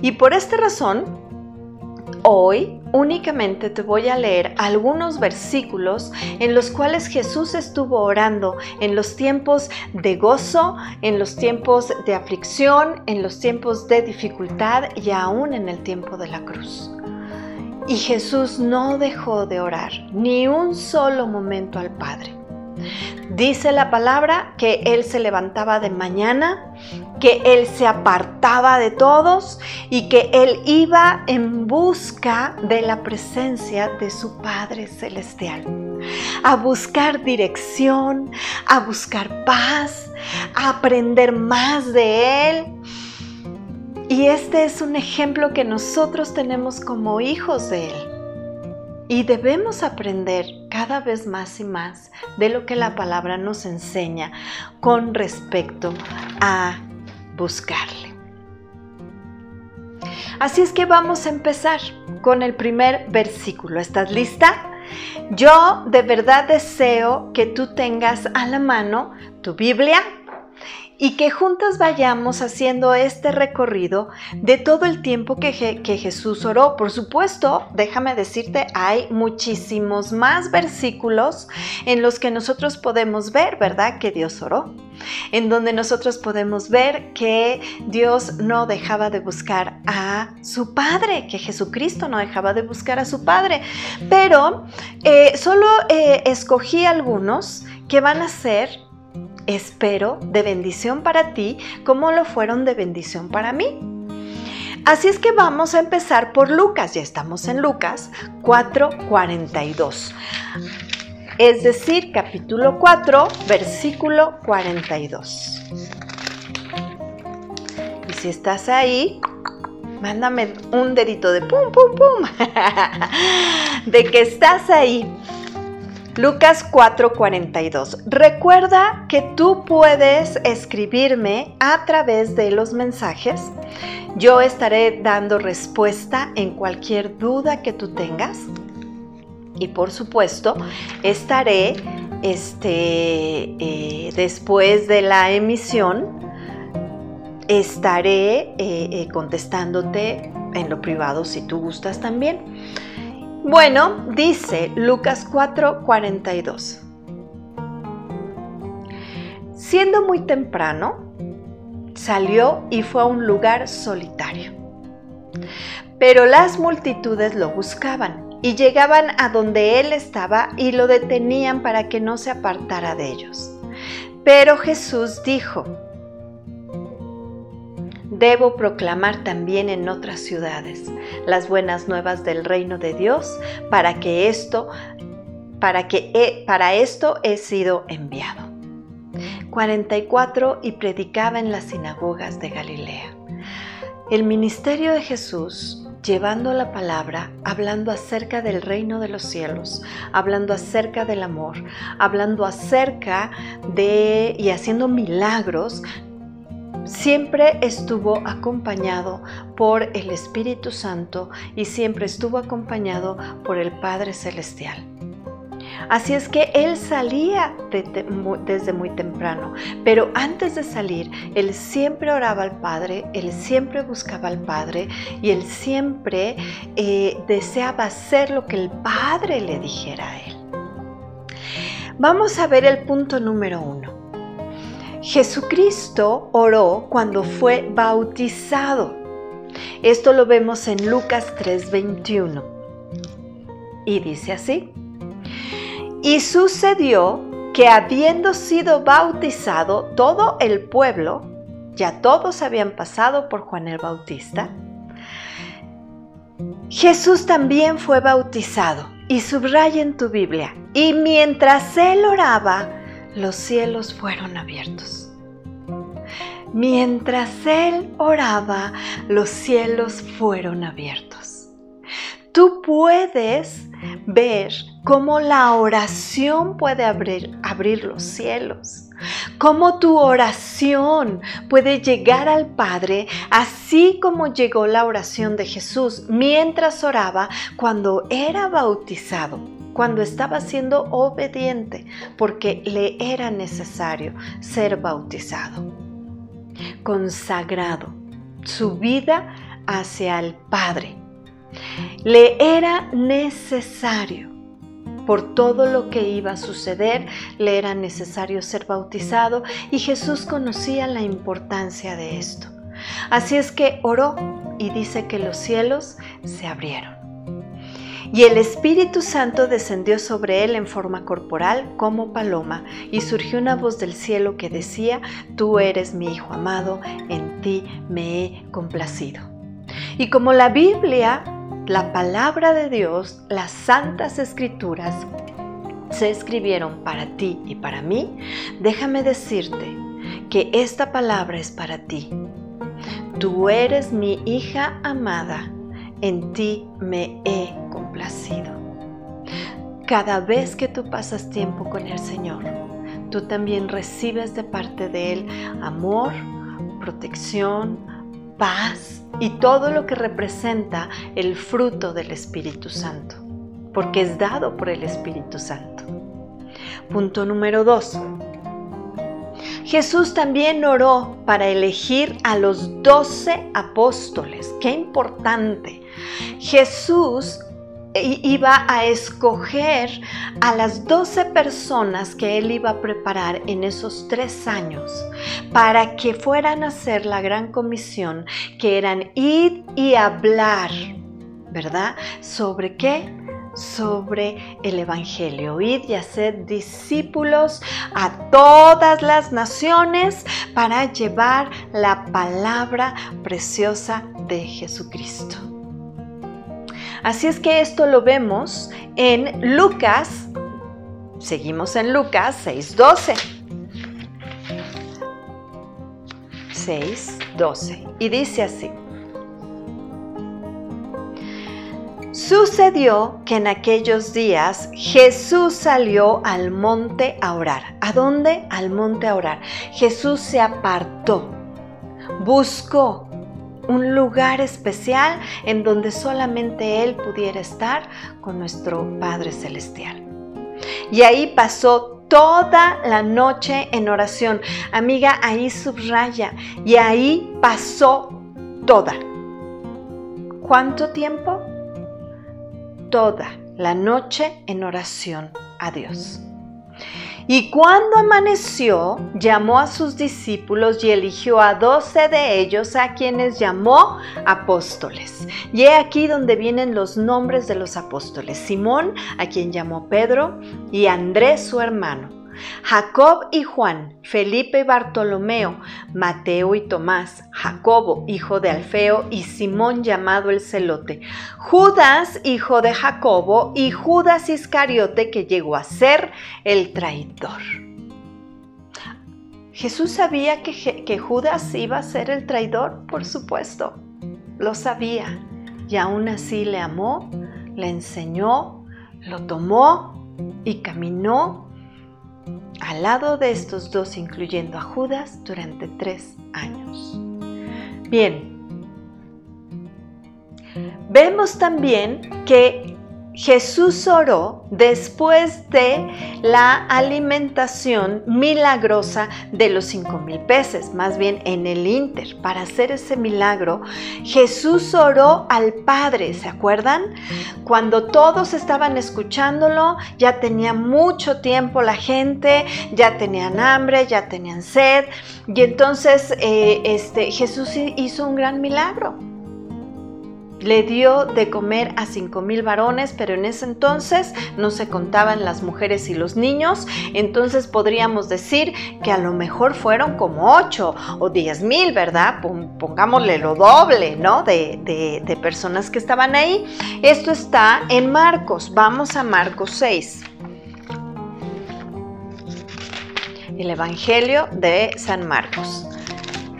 Y 0.00 0.12
por 0.12 0.32
esta 0.32 0.56
razón, 0.56 1.04
Hoy 2.22 2.79
únicamente 2.92 3.70
te 3.70 3.82
voy 3.82 4.08
a 4.08 4.18
leer 4.18 4.54
algunos 4.58 5.20
versículos 5.20 6.12
en 6.38 6.54
los 6.54 6.70
cuales 6.70 7.06
Jesús 7.06 7.54
estuvo 7.54 8.00
orando 8.00 8.56
en 8.80 8.94
los 8.94 9.16
tiempos 9.16 9.70
de 9.92 10.16
gozo, 10.16 10.76
en 11.02 11.18
los 11.18 11.36
tiempos 11.36 11.92
de 12.06 12.14
aflicción, 12.14 13.02
en 13.06 13.22
los 13.22 13.40
tiempos 13.40 13.86
de 13.88 14.02
dificultad 14.02 14.84
y 14.96 15.10
aún 15.10 15.54
en 15.54 15.68
el 15.68 15.82
tiempo 15.82 16.16
de 16.16 16.28
la 16.28 16.44
cruz. 16.44 16.90
Y 17.86 17.96
Jesús 17.96 18.58
no 18.58 18.98
dejó 18.98 19.46
de 19.46 19.60
orar 19.60 19.92
ni 20.12 20.46
un 20.46 20.74
solo 20.74 21.26
momento 21.26 21.78
al 21.78 21.90
Padre. 21.90 22.39
Dice 23.30 23.72
la 23.72 23.90
palabra 23.90 24.54
que 24.58 24.82
Él 24.86 25.04
se 25.04 25.20
levantaba 25.20 25.80
de 25.80 25.90
mañana, 25.90 26.74
que 27.20 27.40
Él 27.44 27.66
se 27.66 27.86
apartaba 27.86 28.78
de 28.78 28.90
todos 28.90 29.60
y 29.88 30.08
que 30.08 30.30
Él 30.32 30.60
iba 30.64 31.22
en 31.26 31.66
busca 31.66 32.56
de 32.62 32.82
la 32.82 33.02
presencia 33.02 33.88
de 34.00 34.10
su 34.10 34.38
Padre 34.38 34.86
Celestial. 34.86 35.64
A 36.42 36.56
buscar 36.56 37.22
dirección, 37.22 38.30
a 38.66 38.80
buscar 38.80 39.44
paz, 39.44 40.10
a 40.54 40.70
aprender 40.70 41.32
más 41.32 41.92
de 41.92 42.50
Él. 42.50 42.64
Y 44.08 44.26
este 44.26 44.64
es 44.64 44.80
un 44.80 44.96
ejemplo 44.96 45.52
que 45.52 45.64
nosotros 45.64 46.34
tenemos 46.34 46.80
como 46.80 47.20
hijos 47.20 47.70
de 47.70 47.86
Él. 47.90 48.09
Y 49.10 49.24
debemos 49.24 49.82
aprender 49.82 50.46
cada 50.70 51.00
vez 51.00 51.26
más 51.26 51.58
y 51.58 51.64
más 51.64 52.12
de 52.38 52.48
lo 52.48 52.64
que 52.64 52.76
la 52.76 52.94
palabra 52.94 53.36
nos 53.36 53.66
enseña 53.66 54.30
con 54.78 55.14
respecto 55.14 55.92
a 56.40 56.78
buscarle. 57.36 58.14
Así 60.38 60.60
es 60.60 60.72
que 60.72 60.86
vamos 60.86 61.26
a 61.26 61.30
empezar 61.30 61.80
con 62.22 62.40
el 62.42 62.54
primer 62.54 63.10
versículo. 63.10 63.80
¿Estás 63.80 64.12
lista? 64.12 64.70
Yo 65.30 65.84
de 65.88 66.02
verdad 66.02 66.46
deseo 66.46 67.32
que 67.32 67.46
tú 67.46 67.74
tengas 67.74 68.28
a 68.32 68.46
la 68.46 68.60
mano 68.60 69.10
tu 69.42 69.54
Biblia, 69.54 70.00
y 71.00 71.16
que 71.16 71.30
juntas 71.30 71.78
vayamos 71.78 72.42
haciendo 72.42 72.92
este 72.92 73.32
recorrido 73.32 74.10
de 74.34 74.58
todo 74.58 74.84
el 74.84 75.00
tiempo 75.00 75.36
que, 75.36 75.50
Jesús 75.50 76.44
oró. 76.44 76.76
Por 76.76 76.90
supuesto, 76.90 77.66
déjame 77.72 78.14
decirte, 78.14 78.66
hay 78.74 79.08
muchísimos 79.10 80.12
más 80.12 80.50
versículos 80.50 81.48
en 81.86 82.02
los 82.02 82.18
que 82.18 82.30
nosotros 82.30 82.76
podemos 82.76 83.32
ver, 83.32 83.56
¿verdad? 83.56 83.98
Que 83.98 84.10
Dios 84.10 84.42
oró. 84.42 84.74
En 85.32 85.48
donde 85.48 85.72
nosotros 85.72 86.18
podemos 86.18 86.68
ver 86.68 87.14
que 87.14 87.62
Dios 87.86 88.34
no 88.34 88.66
dejaba 88.66 89.08
de 89.08 89.20
buscar 89.20 89.80
a 89.86 90.34
su 90.42 90.74
Padre, 90.74 91.26
que 91.30 91.38
Jesucristo 91.38 92.08
no 92.08 92.18
dejaba 92.18 92.52
de 92.52 92.60
buscar 92.60 92.98
a 92.98 93.06
su 93.06 93.24
Padre. 93.24 93.62
Pero 94.10 94.66
eh, 95.02 95.34
solo 95.38 95.66
eh, 95.88 96.22
escogí 96.26 96.84
algunos 96.84 97.64
que 97.88 98.02
van 98.02 98.20
a 98.20 98.28
ser 98.28 98.89
espero, 99.54 100.18
de 100.22 100.42
bendición 100.42 101.02
para 101.02 101.34
ti 101.34 101.58
como 101.84 102.12
lo 102.12 102.24
fueron 102.24 102.64
de 102.64 102.74
bendición 102.74 103.28
para 103.28 103.52
mí. 103.52 103.78
Así 104.86 105.08
es 105.08 105.18
que 105.18 105.32
vamos 105.32 105.74
a 105.74 105.78
empezar 105.78 106.32
por 106.32 106.50
Lucas, 106.50 106.94
ya 106.94 107.02
estamos 107.02 107.46
en 107.48 107.60
Lucas 107.60 108.10
4:42. 108.42 110.14
Es 111.38 111.62
decir, 111.62 112.12
capítulo 112.12 112.78
4, 112.78 113.28
versículo 113.48 114.38
42. 114.44 115.62
Y 118.08 118.12
si 118.14 118.28
estás 118.28 118.68
ahí, 118.68 119.20
mándame 120.02 120.52
un 120.72 120.94
dedito 120.94 121.32
de 121.32 121.40
pum, 121.42 121.72
pum, 121.72 121.94
pum, 121.94 122.28
de 123.86 124.04
que 124.04 124.20
estás 124.20 124.68
ahí. 124.70 125.06
Lucas 126.16 126.64
4:42. 126.70 127.98
Recuerda 128.06 129.06
que 129.08 129.22
tú 129.36 129.64
puedes 129.64 130.36
escribirme 130.44 131.54
a 131.60 131.84
través 131.86 132.34
de 132.34 132.50
los 132.50 132.72
mensajes. 132.72 133.40
Yo 134.16 134.40
estaré 134.40 135.00
dando 135.02 135.38
respuesta 135.38 136.32
en 136.34 136.56
cualquier 136.56 137.16
duda 137.18 137.62
que 137.62 137.72
tú 137.72 137.94
tengas. 137.94 138.38
Y 139.58 139.68
por 139.68 139.92
supuesto, 139.92 140.56
estaré 141.02 141.74
este, 142.22 143.54
eh, 143.58 144.12
después 144.16 144.88
de 144.88 145.02
la 145.02 145.30
emisión, 145.30 146.18
estaré 147.46 148.40
eh, 148.40 148.54
eh, 148.58 149.08
contestándote 149.12 150.32
en 150.54 150.70
lo 150.70 150.80
privado 150.80 151.24
si 151.24 151.42
tú 151.42 151.60
gustas 151.60 152.00
también. 152.00 152.40
Bueno, 153.42 154.04
dice 154.14 154.70
Lucas 154.76 155.26
4:42. 155.26 156.82
Siendo 159.54 160.06
muy 160.06 160.20
temprano, 160.20 161.14
salió 161.94 162.64
y 162.68 162.82
fue 162.82 163.00
a 163.00 163.06
un 163.06 163.26
lugar 163.26 163.66
solitario. 163.66 164.52
Pero 165.98 166.26
las 166.26 166.58
multitudes 166.58 167.34
lo 167.34 167.50
buscaban 167.50 168.38
y 168.42 168.56
llegaban 168.56 169.06
a 169.18 169.30
donde 169.30 169.80
él 169.80 169.94
estaba 169.94 170.50
y 170.58 170.72
lo 170.72 170.86
detenían 170.86 171.62
para 171.62 171.88
que 171.88 171.98
no 171.98 172.18
se 172.18 172.30
apartara 172.30 172.94
de 172.94 173.08
ellos. 173.08 173.50
Pero 174.22 174.58
Jesús 174.58 175.22
dijo, 175.24 175.64
debo 178.10 178.56
proclamar 178.56 179.24
también 179.24 179.68
en 179.68 179.88
otras 179.88 180.20
ciudades 180.20 180.90
las 181.26 181.48
buenas 181.48 181.88
nuevas 181.88 182.24
del 182.24 182.44
reino 182.44 182.78
de 182.78 182.94
Dios 182.94 183.38
para 183.70 184.00
que 184.00 184.28
esto 184.28 184.68
para 185.60 185.88
que 185.88 186.44
para 186.46 186.74
esto 186.74 187.18
he 187.22 187.36
sido 187.36 187.84
enviado. 187.88 188.48
44 189.50 190.60
y 190.62 190.72
predicaba 190.72 191.38
en 191.38 191.50
las 191.50 191.64
sinagogas 191.64 192.40
de 192.40 192.48
Galilea. 192.48 193.14
El 194.10 194.24
ministerio 194.24 194.92
de 194.92 195.02
Jesús 195.02 195.86
llevando 196.02 196.54
la 196.54 196.72
palabra, 196.72 197.30
hablando 197.44 197.90
acerca 197.90 198.40
del 198.40 198.62
reino 198.62 199.00
de 199.00 199.08
los 199.08 199.22
cielos, 199.22 199.82
hablando 200.12 200.54
acerca 200.54 201.04
del 201.04 201.22
amor, 201.22 201.62
hablando 201.98 202.46
acerca 202.46 203.30
de 203.74 204.34
y 204.38 204.50
haciendo 204.50 204.88
milagros, 204.88 205.82
siempre 206.90 207.58
estuvo 207.62 208.20
acompañado 208.26 209.22
por 209.56 209.82
el 209.96 210.10
Espíritu 210.10 210.70
Santo 210.70 211.30
y 211.54 211.64
siempre 211.64 212.06
estuvo 212.06 212.36
acompañado 212.36 213.16
por 213.44 213.58
el 213.58 213.70
Padre 213.80 214.12
Celestial. 214.12 214.84
Así 215.88 216.14
es 216.14 216.28
que 216.28 216.50
él 216.54 216.76
salía 216.76 217.54
desde 217.70 218.72
muy 218.72 218.90
temprano, 218.90 219.54
pero 219.84 220.10
antes 220.14 220.54
de 220.54 220.62
salir, 220.62 221.10
él 221.34 221.54
siempre 221.54 222.12
oraba 222.12 222.42
al 222.42 222.60
Padre, 222.60 223.04
él 223.14 223.32
siempre 223.32 223.82
buscaba 223.82 224.28
al 224.28 224.40
Padre 224.40 224.88
y 225.22 225.30
él 225.30 225.42
siempre 225.42 226.36
eh, 226.76 227.16
deseaba 227.26 227.84
hacer 227.84 228.30
lo 228.30 228.46
que 228.46 228.56
el 228.56 228.70
Padre 228.70 229.40
le 229.40 229.58
dijera 229.58 230.10
a 230.10 230.20
él. 230.20 230.36
Vamos 231.98 232.38
a 232.38 232.46
ver 232.46 232.64
el 232.64 232.84
punto 232.84 233.18
número 233.20 233.60
uno. 233.60 233.99
Jesucristo 235.02 236.28
oró 236.32 236.86
cuando 236.90 237.24
fue 237.24 237.66
bautizado. 237.72 238.94
Esto 239.82 240.12
lo 240.12 240.26
vemos 240.26 240.68
en 240.68 240.90
Lucas 240.90 241.34
3:21. 241.38 242.44
Y 243.86 244.00
dice 244.00 244.32
así. 244.32 244.72
Y 246.02 246.20
sucedió 246.20 247.20
que 247.54 247.68
habiendo 247.68 248.34
sido 248.34 248.84
bautizado 248.84 249.84
todo 249.96 250.36
el 250.38 250.60
pueblo, 250.60 251.22
ya 251.74 252.00
todos 252.02 252.42
habían 252.42 252.72
pasado 252.72 253.28
por 253.28 253.40
Juan 253.40 253.68
el 253.68 253.78
Bautista, 253.78 254.50
Jesús 256.68 257.26
también 257.26 257.78
fue 257.78 258.00
bautizado. 258.00 258.86
Y 259.08 259.20
subraya 259.20 259.82
en 259.82 259.96
tu 259.96 260.08
Biblia. 260.08 260.54
Y 260.72 260.92
mientras 260.92 261.76
él 261.76 262.04
oraba, 262.04 262.68
los 263.14 263.34
cielos 263.34 263.94
fueron 263.94 264.36
abiertos. 264.36 265.10
Mientras 266.52 267.30
él 267.46 267.90
oraba, 267.98 268.72
los 269.08 269.28
cielos 269.28 270.02
fueron 270.18 270.64
abiertos. 270.64 271.48
Tú 272.32 272.62
puedes 272.62 273.68
ver 274.06 274.52
cómo 274.84 275.20
la 275.20 275.54
oración 275.54 276.56
puede 276.56 276.84
abrir, 276.84 277.38
abrir 277.42 277.84
los 277.84 278.02
cielos, 278.02 278.88
cómo 279.38 279.78
tu 279.78 279.96
oración 279.96 281.20
puede 281.48 281.80
llegar 281.80 282.28
al 282.28 282.46
Padre, 282.46 283.08
así 283.30 283.98
como 284.00 284.32
llegó 284.32 284.66
la 284.66 284.84
oración 284.84 285.36
de 285.36 285.46
Jesús 285.46 286.04
mientras 286.08 286.84
oraba 286.84 287.28
cuando 287.56 288.06
era 288.10 288.48
bautizado 288.48 289.59
cuando 289.72 290.02
estaba 290.02 290.40
siendo 290.40 290.84
obediente, 290.90 291.86
porque 292.16 292.62
le 292.64 292.96
era 293.00 293.30
necesario 293.30 294.14
ser 294.40 294.76
bautizado, 294.76 295.72
consagrado 296.82 297.92
su 298.44 298.78
vida 298.78 299.34
hacia 299.66 300.18
el 300.18 300.34
Padre. 300.34 300.96
Le 302.04 302.36
era 302.40 302.90
necesario, 302.92 304.30
por 305.06 305.34
todo 305.34 305.66
lo 305.66 305.90
que 305.90 306.08
iba 306.08 306.32
a 306.32 306.36
suceder, 306.36 307.06
le 307.38 307.58
era 307.58 307.74
necesario 307.74 308.42
ser 308.42 308.66
bautizado 308.66 309.42
y 309.70 309.78
Jesús 309.78 310.24
conocía 310.24 310.86
la 310.86 311.02
importancia 311.02 311.96
de 311.96 312.18
esto. 312.18 312.48
Así 313.10 313.36
es 313.36 313.52
que 313.52 313.80
oró 313.82 314.14
y 314.58 314.70
dice 314.70 315.06
que 315.06 315.18
los 315.18 315.36
cielos 315.36 315.96
se 316.24 316.46
abrieron. 316.46 316.99
Y 318.12 318.24
el 318.24 318.38
Espíritu 318.38 319.02
Santo 319.02 319.46
descendió 319.46 319.98
sobre 319.98 320.42
él 320.44 320.56
en 320.56 320.66
forma 320.66 321.04
corporal 321.04 321.74
como 321.76 322.12
paloma, 322.12 322.64
y 322.90 323.00
surgió 323.02 323.38
una 323.38 323.56
voz 323.56 323.78
del 323.78 323.92
cielo 323.92 324.36
que 324.36 324.50
decía, 324.50 325.00
Tú 325.36 325.58
eres 325.58 325.94
mi 325.94 326.12
Hijo 326.12 326.32
amado, 326.32 326.80
en 327.08 327.40
ti 327.40 327.64
me 327.88 328.24
he 328.24 328.42
complacido. 328.50 329.22
Y 329.96 330.10
como 330.10 330.32
la 330.32 330.48
Biblia, 330.48 331.22
la 331.66 331.92
palabra 331.92 332.52
de 332.52 332.68
Dios, 332.68 333.22
las 333.28 333.52
santas 333.52 334.18
escrituras, 334.18 334.94
se 335.90 336.10
escribieron 336.10 336.82
para 336.84 337.16
ti 337.16 337.38
y 337.46 337.56
para 337.56 337.82
mí, 337.82 338.18
déjame 338.60 339.02
decirte 339.02 339.76
que 340.30 340.50
esta 340.52 340.92
palabra 340.92 341.38
es 341.38 341.50
para 341.50 341.78
ti. 341.78 342.10
Tú 343.18 343.48
eres 343.48 343.92
mi 343.92 344.20
hija 344.24 344.80
amada 344.82 345.52
en 346.02 346.32
ti 346.32 346.66
me 346.80 347.20
he 347.26 347.59
complacido. 347.90 348.52
cada 349.86 350.20
vez 350.20 350.54
que 350.54 350.68
tú 350.68 350.88
pasas 350.88 351.30
tiempo 351.30 351.68
con 351.68 351.88
el 351.88 351.98
Señor, 351.98 352.44
tú 353.10 353.22
también 353.22 353.68
recibes 353.68 354.36
de 354.36 354.44
parte 354.44 354.88
de 354.88 355.12
Él 355.14 355.26
amor, 355.60 356.12
protección, 356.78 357.76
paz 358.38 359.02
y 359.18 359.30
todo 359.40 359.72
lo 359.72 359.86
que 359.86 359.96
representa 359.96 360.88
el 361.16 361.34
fruto 361.34 361.92
del 361.92 362.12
Espíritu 362.12 362.68
Santo, 362.68 363.16
porque 363.74 364.02
es 364.02 364.16
dado 364.16 364.56
por 364.56 364.68
el 364.68 364.84
Espíritu 364.84 365.40
Santo. 365.40 365.82
Punto 366.88 367.26
número 367.26 367.64
dos. 367.64 367.98
Jesús 369.64 370.14
también 370.14 370.64
oró 370.64 371.16
para 371.26 371.48
elegir 371.48 372.16
a 372.22 372.38
los 372.38 372.80
doce 372.84 373.50
apóstoles. 373.54 374.54
Qué 374.60 374.70
importante. 374.70 375.82
Jesús 376.38 377.40
iba 377.94 378.66
a 378.68 378.84
escoger 378.84 380.00
a 380.40 380.54
las 380.54 380.84
doce 380.84 381.24
personas 381.24 382.14
que 382.14 382.38
él 382.38 382.50
iba 382.52 382.70
a 382.70 382.80
preparar 382.80 383.42
en 383.46 383.64
esos 383.64 384.06
tres 384.08 384.46
años 384.46 384.90
para 385.52 385.96
que 385.96 386.14
fueran 386.14 386.62
a 386.62 386.68
hacer 386.68 387.04
la 387.04 387.20
gran 387.20 387.50
comisión 387.50 388.26
que 388.58 388.78
eran 388.78 389.10
ir 389.14 389.64
y 389.74 389.94
hablar, 389.94 390.70
¿verdad? 391.50 391.96
¿Sobre 392.20 392.76
qué? 392.76 393.16
sobre 393.52 394.58
el 394.62 394.78
Evangelio. 394.78 395.60
Id 395.60 395.88
y 395.88 395.94
hacer 395.94 396.46
discípulos 396.46 397.60
a 397.94 398.30
todas 398.30 399.02
las 399.02 399.32
naciones 399.32 400.24
para 400.54 400.92
llevar 400.92 401.50
la 401.72 402.04
palabra 402.06 402.94
preciosa 403.24 404.04
de 404.28 404.46
Jesucristo. 404.46 405.59
Así 407.02 407.26
es 407.26 407.40
que 407.40 407.60
esto 407.60 407.86
lo 407.86 408.02
vemos 408.02 408.70
en 408.96 409.56
Lucas, 409.56 410.28
seguimos 411.18 411.76
en 411.76 411.92
Lucas 411.92 412.46
6.12. 412.46 413.14
6.12. 416.52 417.94
Y 417.98 418.08
dice 418.08 418.42
así. 418.42 418.70
Sucedió 422.12 423.20
que 423.24 423.36
en 423.36 423.46
aquellos 423.46 424.12
días 424.12 424.68
Jesús 424.74 425.54
salió 425.54 426.20
al 426.24 426.50
monte 426.50 427.16
a 427.20 427.34
orar. 427.34 427.76
¿A 427.80 427.92
dónde? 427.92 428.46
Al 428.50 428.70
monte 428.70 429.08
a 429.08 429.14
orar. 429.14 429.40
Jesús 429.72 430.20
se 430.20 430.40
apartó, 430.40 431.30
buscó 432.24 433.09
un 433.70 433.94
lugar 433.94 434.40
especial 434.40 435.20
en 435.44 435.62
donde 435.62 435.90
solamente 435.90 436.82
Él 436.82 436.96
pudiera 436.96 437.40
estar 437.40 437.88
con 438.20 438.38
nuestro 438.38 438.98
Padre 439.00 439.32
Celestial. 439.32 440.04
Y 440.90 441.02
ahí 441.02 441.32
pasó 441.34 442.04
toda 442.08 442.78
la 442.84 443.02
noche 443.02 443.68
en 443.72 443.88
oración. 443.88 444.40
Amiga, 444.72 445.18
ahí 445.22 445.48
subraya. 445.48 446.34
Y 446.64 446.76
ahí 446.76 447.32
pasó 447.40 448.10
toda. 448.66 448.94
¿Cuánto 450.42 450.90
tiempo? 450.90 451.40
toda 452.90 453.38
la 453.56 453.74
noche 453.74 454.42
en 454.46 454.64
oración 454.64 455.30
a 455.58 455.70
Dios. 455.70 456.20
Y 457.32 457.48
cuando 457.48 457.96
amaneció, 457.96 458.98
llamó 459.14 459.60
a 459.60 459.68
sus 459.68 459.96
discípulos 459.96 460.82
y 460.82 460.90
eligió 460.90 461.40
a 461.40 461.54
doce 461.54 462.08
de 462.08 462.40
ellos 462.40 462.74
a 462.74 462.94
quienes 462.94 463.38
llamó 463.38 463.98
apóstoles. 464.26 465.28
Y 465.52 465.62
he 465.62 465.76
aquí 465.76 466.08
donde 466.08 466.34
vienen 466.34 466.74
los 466.74 466.96
nombres 466.96 467.46
de 467.46 467.54
los 467.54 467.76
apóstoles. 467.76 468.36
Simón, 468.36 468.94
a 469.16 469.28
quien 469.28 469.52
llamó 469.52 469.88
Pedro, 469.88 470.40
y 470.72 470.86
Andrés 470.86 471.46
su 471.46 471.60
hermano 471.60 472.19
Jacob 472.62 473.28
y 473.32 473.42
Juan, 473.42 473.98
Felipe 474.02 474.60
y 474.60 474.62
Bartolomeo, 474.62 475.60
Mateo 475.94 476.54
y 476.54 476.68
Tomás, 476.68 477.24
Jacobo, 477.32 478.04
hijo 478.08 478.40
de 478.40 478.50
Alfeo, 478.50 479.06
y 479.10 479.22
Simón 479.22 479.82
llamado 479.82 480.30
el 480.30 480.40
celote, 480.40 481.00
Judas, 481.38 482.20
hijo 482.24 482.62
de 482.62 482.74
Jacobo, 482.74 483.52
y 483.54 483.70
Judas 483.70 484.28
Iscariote, 484.28 485.10
que 485.10 485.26
llegó 485.26 485.56
a 485.56 485.64
ser 485.64 486.12
el 486.44 486.72
traidor. 486.72 487.40
Jesús 489.52 489.90
sabía 489.90 490.42
que, 490.42 490.84
que 490.84 490.98
Judas 490.98 491.54
iba 491.54 491.78
a 491.78 491.82
ser 491.82 492.10
el 492.10 492.26
traidor, 492.26 492.86
por 492.86 493.04
supuesto, 493.04 493.74
lo 494.38 494.54
sabía, 494.54 495.20
y 495.68 495.76
aún 495.76 496.08
así 496.08 496.44
le 496.44 496.58
amó, 496.58 497.10
le 497.54 497.68
enseñó, 497.68 498.64
lo 499.00 499.22
tomó 499.26 500.16
y 500.44 500.56
caminó 500.56 501.49
al 502.60 502.82
lado 502.82 503.16
de 503.16 503.30
estos 503.30 503.70
dos, 503.70 503.96
incluyendo 503.96 504.58
a 504.58 504.60
Judas, 504.60 505.22
durante 505.24 505.68
tres 505.78 506.16
años. 506.32 506.98
Bien, 507.88 508.38
vemos 510.90 511.38
también 511.38 512.24
que 512.24 512.69
Jesús 513.20 513.86
oró 513.86 514.46
después 514.50 515.50
de 515.50 515.86
la 516.22 516.54
alimentación 516.68 518.02
milagrosa 518.06 519.10
de 519.30 519.50
los 519.50 519.66
cinco 519.66 519.98
mil 519.98 520.20
peces, 520.20 520.72
más 520.72 520.96
bien 520.96 521.20
en 521.26 521.46
el 521.46 521.66
Inter. 521.66 522.16
Para 522.22 522.40
hacer 522.40 522.72
ese 522.72 522.96
milagro, 522.96 523.60
Jesús 524.04 524.72
oró 524.72 525.26
al 525.28 525.52
Padre, 525.52 526.14
¿se 526.14 526.30
acuerdan? 526.30 526.94
Cuando 527.44 527.88
todos 527.88 528.32
estaban 528.32 528.78
escuchándolo, 528.78 529.76
ya 529.98 530.18
tenía 530.18 530.54
mucho 530.54 531.20
tiempo 531.20 531.60
la 531.60 531.76
gente, 531.76 532.46
ya 532.72 532.96
tenían 532.96 533.38
hambre, 533.38 533.86
ya 533.86 534.08
tenían 534.08 534.42
sed, 534.42 534.86
y 535.26 535.42
entonces 535.42 536.14
eh, 536.20 536.62
este, 536.64 537.10
Jesús 537.10 537.50
hizo 537.54 538.08
un 538.08 538.14
gran 538.14 538.40
milagro 538.40 539.09
le 540.40 540.62
dio 540.62 541.04
de 541.04 541.30
comer 541.30 541.74
a 541.76 541.86
cinco 541.86 542.22
mil 542.22 542.42
varones, 542.42 542.94
pero 542.96 543.14
en 543.14 543.24
ese 543.24 543.44
entonces 543.44 544.14
no 544.36 544.50
se 544.50 544.68
contaban 544.68 545.24
las 545.24 545.42
mujeres 545.42 545.88
y 545.88 545.94
los 545.94 546.16
niños, 546.16 546.66
entonces 546.94 547.46
podríamos 547.46 548.08
decir 548.08 548.52
que 548.82 548.92
a 548.92 548.98
lo 548.98 549.12
mejor 549.12 549.54
fueron 549.54 549.96
como 549.96 550.34
ocho 550.34 550.74
o 550.98 551.10
diez 551.10 551.42
mil, 551.42 551.72
¿verdad? 551.72 552.20
Pongámosle 552.58 553.18
lo 553.18 553.34
doble, 553.34 553.96
¿no? 553.96 554.22
De, 554.22 554.58
de 555.04 555.16
personas 555.16 555.70
que 555.70 555.78
estaban 555.78 556.14
ahí. 556.14 556.44
Esto 556.82 557.10
está 557.10 557.62
en 557.68 557.90
Marcos, 557.90 558.52
vamos 558.54 558.96
a 558.96 559.02
Marcos 559.02 559.50
6. 559.52 560.04
El 563.38 563.50
Evangelio 563.50 564.28
de 564.32 564.70
San 564.76 565.08
Marcos. 565.08 565.66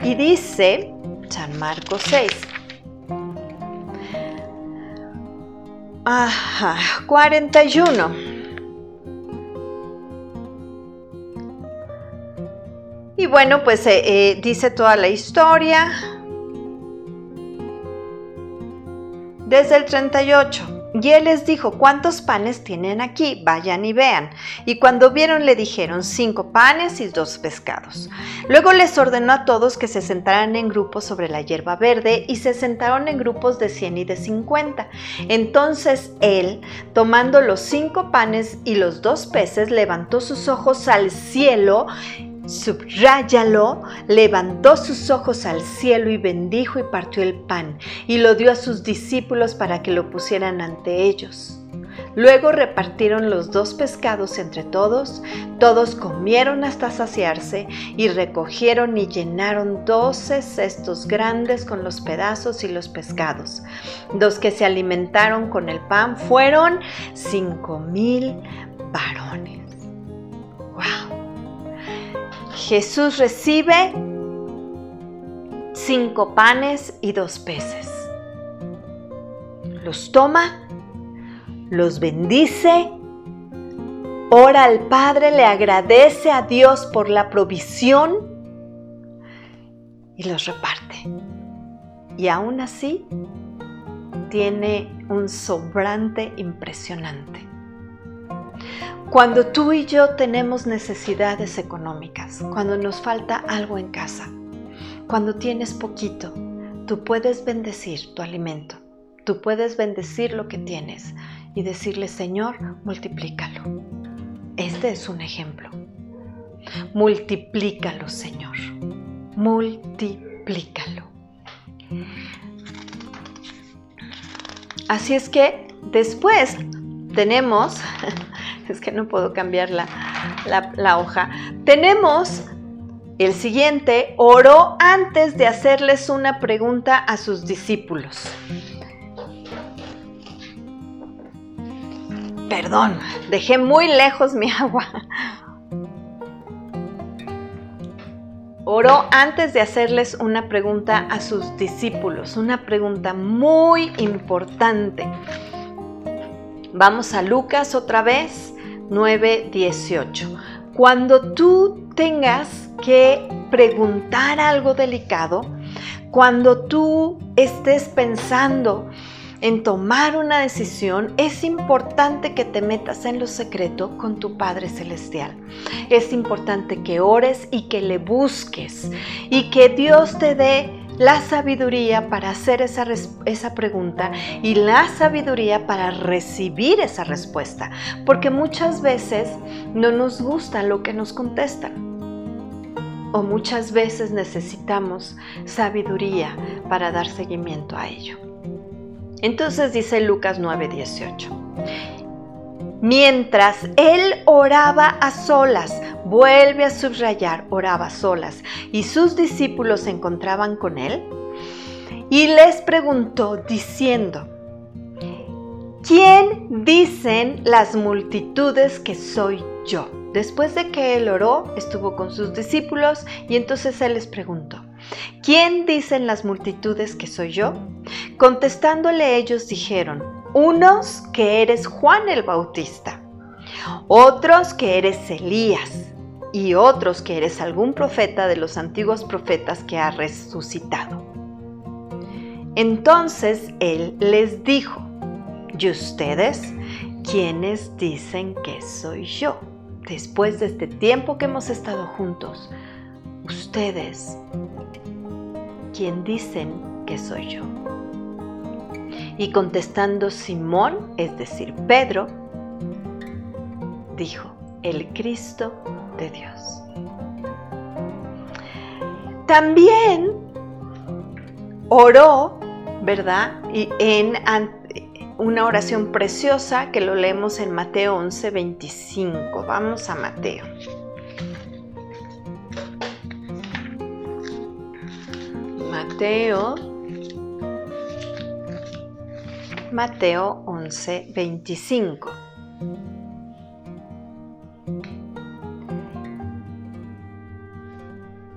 Y 0.03 0.15
dice 0.15 0.93
San 1.31 1.59
Marcos 1.59 2.03
6. 2.07 2.50
Ajá, 6.12 6.77
41. 7.07 8.11
Y 13.16 13.27
bueno, 13.27 13.62
pues 13.62 13.87
eh, 13.87 14.03
eh, 14.05 14.40
dice 14.42 14.73
toda 14.73 14.96
la 14.96 15.07
historia. 15.07 15.92
Desde 19.46 19.77
el 19.77 19.85
38. 19.85 20.80
Y 21.03 21.11
él 21.13 21.25
les 21.25 21.47
dijo, 21.47 21.73
¿cuántos 21.73 22.21
panes 22.21 22.63
tienen 22.65 23.01
aquí? 23.01 23.43
Vayan 23.45 23.85
y 23.85 23.93
vean. 23.93 24.31
Y 24.67 24.79
cuando 24.79 25.11
vieron 25.11 25.47
le 25.47 25.57
dijeron, 25.57 26.05
cinco 26.05 26.53
panes 26.53 27.01
y 27.01 27.09
dos 27.09 27.39
pescados. 27.39 28.11
Luego 28.49 28.73
les 28.73 28.99
ordenó 28.99 29.33
a 29.33 29.45
todos 29.45 29.79
que 29.79 29.89
se 29.89 30.03
sentaran 30.03 30.57
en 30.57 30.69
grupos 30.69 31.05
sobre 31.05 31.29
la 31.29 31.41
hierba 31.41 31.77
verde 31.77 32.25
y 32.29 32.37
se 32.37 32.55
sentaron 32.55 33.09
en 33.09 33.19
grupos 33.19 33.59
de 33.59 33.69
cien 33.69 33.97
y 33.99 34.05
de 34.05 34.17
cincuenta. 34.17 34.89
Entonces 35.29 36.13
él, 36.21 36.61
tomando 36.93 37.41
los 37.41 37.61
cinco 37.61 38.11
panes 38.11 38.59
y 38.65 38.75
los 38.75 39.03
dos 39.03 39.27
peces, 39.27 39.71
levantó 39.71 40.21
sus 40.21 40.49
ojos 40.49 40.89
al 40.89 41.11
cielo 41.11 41.87
Subráyalo, 42.51 43.83
levantó 44.09 44.77
sus 44.77 45.09
ojos 45.11 45.47
al 45.47 45.61
cielo 45.61 46.11
y 46.11 46.17
bendijo 46.17 46.81
y 46.81 46.83
partió 46.83 47.23
el 47.23 47.35
pan 47.35 47.79
y 48.09 48.19
lo 48.19 48.35
dio 48.35 48.51
a 48.51 48.57
sus 48.57 48.83
discípulos 48.83 49.55
para 49.55 49.85
que 49.85 49.93
lo 49.93 50.11
pusieran 50.11 50.61
ante 50.61 51.05
ellos. 51.05 51.61
Luego 52.17 52.51
repartieron 52.51 53.31
los 53.31 53.53
dos 53.53 53.75
pescados 53.75 54.37
entre 54.39 54.65
todos, 54.65 55.23
todos 55.61 55.95
comieron 55.95 56.65
hasta 56.65 56.91
saciarse 56.91 57.69
y 57.97 58.09
recogieron 58.09 58.99
y 58.99 59.07
llenaron 59.07 59.85
doce 59.85 60.43
cestos 60.43 61.07
grandes 61.07 61.65
con 61.65 61.85
los 61.85 62.01
pedazos 62.01 62.65
y 62.65 62.69
los 62.69 62.89
pescados. 62.89 63.63
Los 64.19 64.41
que 64.41 64.51
se 64.51 64.65
alimentaron 64.65 65.51
con 65.51 65.69
el 65.69 65.79
pan 65.87 66.17
fueron 66.17 66.81
cinco 67.15 67.79
mil 67.79 68.35
varones. 68.93 69.61
¡Wow! 70.75 71.19
Jesús 72.61 73.16
recibe 73.16 73.92
cinco 75.73 76.35
panes 76.35 76.96
y 77.01 77.12
dos 77.12 77.38
peces. 77.38 77.90
Los 79.83 80.12
toma, 80.12 80.68
los 81.70 82.01
bendice 82.01 82.92
ora 84.31 84.64
al 84.64 84.87
Padre, 84.88 85.31
le 85.33 85.44
agradece 85.44 86.31
a 86.31 86.42
Dios 86.42 86.87
por 86.92 87.09
la 87.09 87.31
provisión 87.31 88.29
y 90.16 90.29
los 90.29 90.44
reparte. 90.44 90.96
Y 92.18 92.29
aún 92.29 92.61
así 92.61 93.07
tiene 94.29 95.07
un 95.09 95.31
sobrante 95.31 96.33
impresionante. 96.37 97.50
Cuando 99.11 99.47
tú 99.47 99.73
y 99.73 99.87
yo 99.87 100.14
tenemos 100.16 100.66
necesidades 100.66 101.59
económicas, 101.59 102.43
cuando 102.53 102.77
nos 102.77 103.01
falta 103.01 103.37
algo 103.49 103.79
en 103.79 103.88
casa, 103.90 104.29
cuando 105.07 105.35
tienes 105.35 105.75
poquito, 105.75 106.33
tú 106.87 107.03
puedes 107.03 107.45
bendecir 107.45 108.14
tu 108.14 108.23
alimento, 108.23 108.77
tú 109.25 109.40
puedes 109.40 109.77
bendecir 109.77 110.33
lo 110.33 110.49
que 110.49 110.59
tienes 110.59 111.14
y 111.55 111.62
decirle, 111.62 112.09
Señor, 112.09 112.61
multiplícalo. 112.85 113.83
Este 114.57 114.90
es 114.90 115.09
un 115.09 115.21
ejemplo. 115.21 115.71
Multiplícalo, 116.95 118.09
Señor. 118.09 118.57
Multiplícalo. 119.37 121.09
Así 124.88 125.14
es 125.14 125.29
que 125.29 125.69
después 125.93 126.57
tenemos, 127.14 127.81
es 128.70 128.80
que 128.80 128.92
no 128.92 129.09
puedo 129.09 129.33
cambiar 129.33 129.70
la, 129.70 129.87
la, 130.76 130.98
hoja, 130.98 131.30
tenemos 131.64 132.44
el 133.18 133.35
siguiente, 133.35 134.14
oró 134.16 134.76
antes 134.78 135.37
de 135.37 135.46
hacerles 135.46 136.09
una 136.09 136.40
pregunta 136.40 136.96
a 136.98 137.16
sus 137.16 137.46
discípulos. 137.46 138.30
Perdón, 142.48 142.98
dejé 143.30 143.59
muy 143.59 143.87
lejos 143.88 144.35
mi 144.35 144.50
agua. 144.59 144.87
Oró 148.64 149.06
antes 149.11 149.52
de 149.52 149.61
hacerles 149.61 150.16
una 150.20 150.48
pregunta 150.48 151.06
a 151.11 151.20
sus 151.20 151.56
discípulos, 151.56 152.37
una 152.37 152.64
pregunta 152.66 153.14
muy 153.14 153.92
importante. 153.98 155.09
Vamos 156.72 157.14
a 157.14 157.22
Lucas 157.22 157.74
otra 157.74 158.02
vez, 158.02 158.54
9:18. 158.90 160.37
Cuando 160.74 161.33
tú 161.33 161.88
tengas 161.94 162.68
que 162.83 163.26
preguntar 163.50 164.40
algo 164.40 164.74
delicado, 164.74 165.42
cuando 166.11 166.64
tú 166.64 167.18
estés 167.37 167.85
pensando 167.85 168.90
en 169.40 169.62
tomar 169.62 170.16
una 170.16 170.40
decisión, 170.40 171.14
es 171.16 171.44
importante 171.44 172.35
que 172.35 172.44
te 172.44 172.61
metas 172.61 173.05
en 173.05 173.18
lo 173.18 173.26
secreto 173.26 173.96
con 173.96 174.18
tu 174.18 174.37
Padre 174.37 174.68
Celestial. 174.68 175.35
Es 175.88 176.12
importante 176.12 176.83
que 176.83 177.00
ores 177.00 177.48
y 177.50 177.68
que 177.68 177.81
le 177.81 177.98
busques 177.98 178.90
y 179.31 179.50
que 179.50 179.70
Dios 179.70 180.18
te 180.18 180.35
dé 180.35 180.80
la 181.01 181.19
sabiduría 181.23 182.11
para 182.11 182.29
hacer 182.29 182.61
esa, 182.61 182.85
esa, 183.25 183.55
pregunta 183.55 184.13
y 184.43 184.55
la 184.55 184.87
sabiduría 184.87 185.67
para 185.67 185.91
recibir 185.91 186.79
esa 186.79 187.05
respuesta. 187.05 187.71
Porque 188.05 188.29
muchas 188.29 188.83
veces 188.83 189.31
no 189.73 189.93
nos 189.93 190.21
gusta 190.21 190.63
lo 190.63 190.83
que 190.83 190.93
nos 190.93 191.15
contestan. 191.15 191.73
O 193.15 193.23
muchas 193.23 193.73
veces 193.73 194.11
necesitamos 194.11 195.17
sabiduría 195.47 196.37
para 196.69 196.93
dar 196.93 197.07
seguimiento 197.09 197.79
a 197.79 197.89
ello. 197.89 198.19
Entonces 199.23 199.73
dice 199.73 200.03
Lucas 200.03 200.39
9:18. 200.39 202.00
Mientras 202.83 203.57
él 203.77 204.23
oraba 204.25 204.88
a 204.88 205.11
solas, 205.11 205.81
vuelve 206.07 206.64
a 206.64 206.71
subrayar, 206.71 207.45
oraba 207.51 207.87
a 207.87 207.90
solas, 207.90 208.43
y 208.73 208.85
sus 208.85 209.16
discípulos 209.16 209.83
se 209.83 209.90
encontraban 209.90 210.57
con 210.57 210.79
él, 210.79 211.03
y 212.09 212.27
les 212.29 212.62
preguntó 212.62 213.37
diciendo, 213.37 214.27
¿quién 215.87 216.64
dicen 216.64 217.43
las 217.45 217.77
multitudes 217.77 218.81
que 218.81 218.95
soy 218.95 219.45
yo? 219.66 219.88
Después 220.12 220.57
de 220.57 220.71
que 220.73 220.97
él 220.97 221.09
oró, 221.09 221.55
estuvo 221.57 221.95
con 221.95 222.11
sus 222.11 222.35
discípulos 222.35 223.07
y 223.29 223.37
entonces 223.37 223.81
él 223.81 223.95
les 223.95 224.09
preguntó, 224.09 224.64
¿quién 225.23 225.66
dicen 225.66 226.07
las 226.09 226.25
multitudes 226.25 226.97
que 226.97 227.07
soy 227.07 227.31
yo? 227.31 227.53
Contestándole 228.16 229.16
ellos 229.16 229.47
dijeron, 229.47 230.19
unos 230.35 231.03
que 231.12 231.43
eres 231.43 231.66
Juan 231.66 232.09
el 232.09 232.23
Bautista, 232.23 233.01
otros 233.88 234.55
que 234.55 234.79
eres 234.79 235.11
Elías 235.11 235.93
y 236.33 236.55
otros 236.55 237.03
que 237.03 237.16
eres 237.16 237.40
algún 237.40 237.73
profeta 237.73 238.29
de 238.29 238.37
los 238.37 238.57
antiguos 238.57 239.05
profetas 239.05 239.64
que 239.64 239.79
ha 239.79 239.90
resucitado. 239.90 241.03
Entonces 242.55 243.53
él 243.61 243.97
les 243.99 244.45
dijo, 244.45 244.81
¿y 245.59 245.71
ustedes 245.71 246.53
quiénes 247.11 247.77
dicen 247.77 248.35
que 248.45 248.61
soy 248.62 249.05
yo? 249.05 249.38
Después 249.88 250.40
de 250.40 250.47
este 250.47 250.66
tiempo 250.66 251.19
que 251.19 251.25
hemos 251.25 251.51
estado 251.51 251.87
juntos, 251.97 252.51
ustedes, 253.25 254.16
¿quién 255.75 256.05
dicen 256.05 256.53
que 256.87 256.99
soy 256.99 257.29
yo? 257.29 257.60
Y 259.20 259.33
contestando 259.33 260.09
Simón, 260.09 260.94
es 260.96 261.14
decir, 261.18 261.52
Pedro, 261.68 262.06
dijo, 263.94 264.30
el 264.62 264.87
Cristo 264.94 265.52
de 265.98 266.09
Dios. 266.09 266.62
También 269.26 270.11
oró, 271.68 272.40
¿verdad? 272.83 273.42
Y 273.52 273.68
en 273.78 274.14
una 275.18 275.44
oración 275.44 275.92
preciosa 275.92 276.70
que 276.72 276.80
lo 276.80 276.94
leemos 276.94 277.40
en 277.40 277.50
Mateo 277.52 277.96
11, 277.96 278.30
25. 278.30 279.44
Vamos 279.46 279.90
a 279.90 279.96
Mateo. 279.96 280.46
Mateo 285.70 286.69
Mateo 289.72 290.42
11, 290.46 291.12
25. 291.14 292.11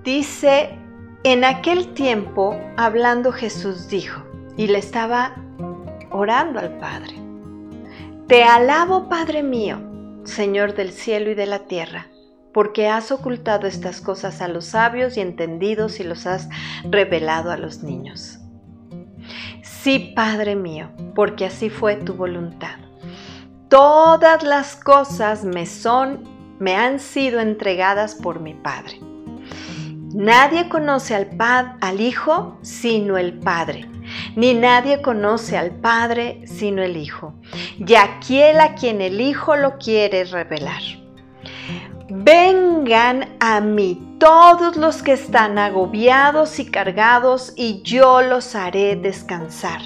Dice, 0.04 0.78
en 1.24 1.44
aquel 1.44 1.94
tiempo, 1.96 2.56
hablando 2.78 3.32
Jesús 3.32 3.88
dijo, 3.88 4.24
y 4.58 4.68
le 4.68 4.78
estaba 4.78 5.34
orando 6.12 6.60
al 6.60 6.78
Padre, 6.78 7.16
Te 8.28 8.44
alabo, 8.44 9.10
Padre 9.10 9.42
mío, 9.42 9.80
Señor 10.26 10.76
del 10.76 10.92
cielo 10.92 11.32
y 11.32 11.36
de 11.36 11.48
la 11.48 11.66
tierra, 11.66 12.10
porque 12.54 12.88
has 12.88 13.12
ocultado 13.12 13.66
estas 13.66 14.02
cosas 14.02 14.40
a 14.42 14.48
los 14.48 14.66
sabios 14.66 15.18
y 15.18 15.22
entendidos 15.22 16.00
y 16.00 16.04
los 16.04 16.28
has 16.28 16.48
revelado 16.84 17.50
a 17.50 17.58
los 17.58 17.82
niños. 17.82 18.43
Sí, 19.84 20.14
Padre 20.16 20.56
mío, 20.56 20.88
porque 21.14 21.46
así 21.46 21.70
fue 21.70 21.98
tu 21.98 22.14
voluntad. 22.14 22.78
Todas 23.68 24.42
las 24.42 24.78
cosas 24.78 25.44
me 25.44 25.66
son, 25.66 26.24
me 26.58 26.74
han 26.78 27.02
sido 27.02 27.42
entregadas 27.42 28.16
por 28.16 28.40
mi 28.40 28.54
Padre. 28.54 29.02
Nadie 30.16 30.70
conoce 30.70 31.16
al, 31.16 31.36
al 31.82 32.00
Hijo 32.00 32.60
sino 32.62 33.18
el 33.18 33.40
Padre, 33.40 33.90
ni 34.38 34.54
nadie 34.54 35.02
conoce 35.02 35.58
al 35.58 35.72
Padre 35.72 36.40
sino 36.46 36.82
el 36.82 36.96
Hijo, 36.96 37.34
y 37.78 37.96
aquel 37.96 38.62
a 38.62 38.76
quien 38.76 39.02
el 39.02 39.20
Hijo 39.20 39.58
lo 39.58 39.78
quiere 39.80 40.24
revelar. 40.24 41.03
Vengan 42.16 43.38
a 43.40 43.60
mí 43.60 44.18
todos 44.20 44.78
los 44.78 45.02
que 45.02 45.14
están 45.14 45.58
agobiados 45.58 46.60
y 46.60 46.70
cargados, 46.70 47.54
y 47.56 47.82
yo 47.82 48.22
los 48.22 48.54
haré 48.54 48.96
descansar. 48.96 49.82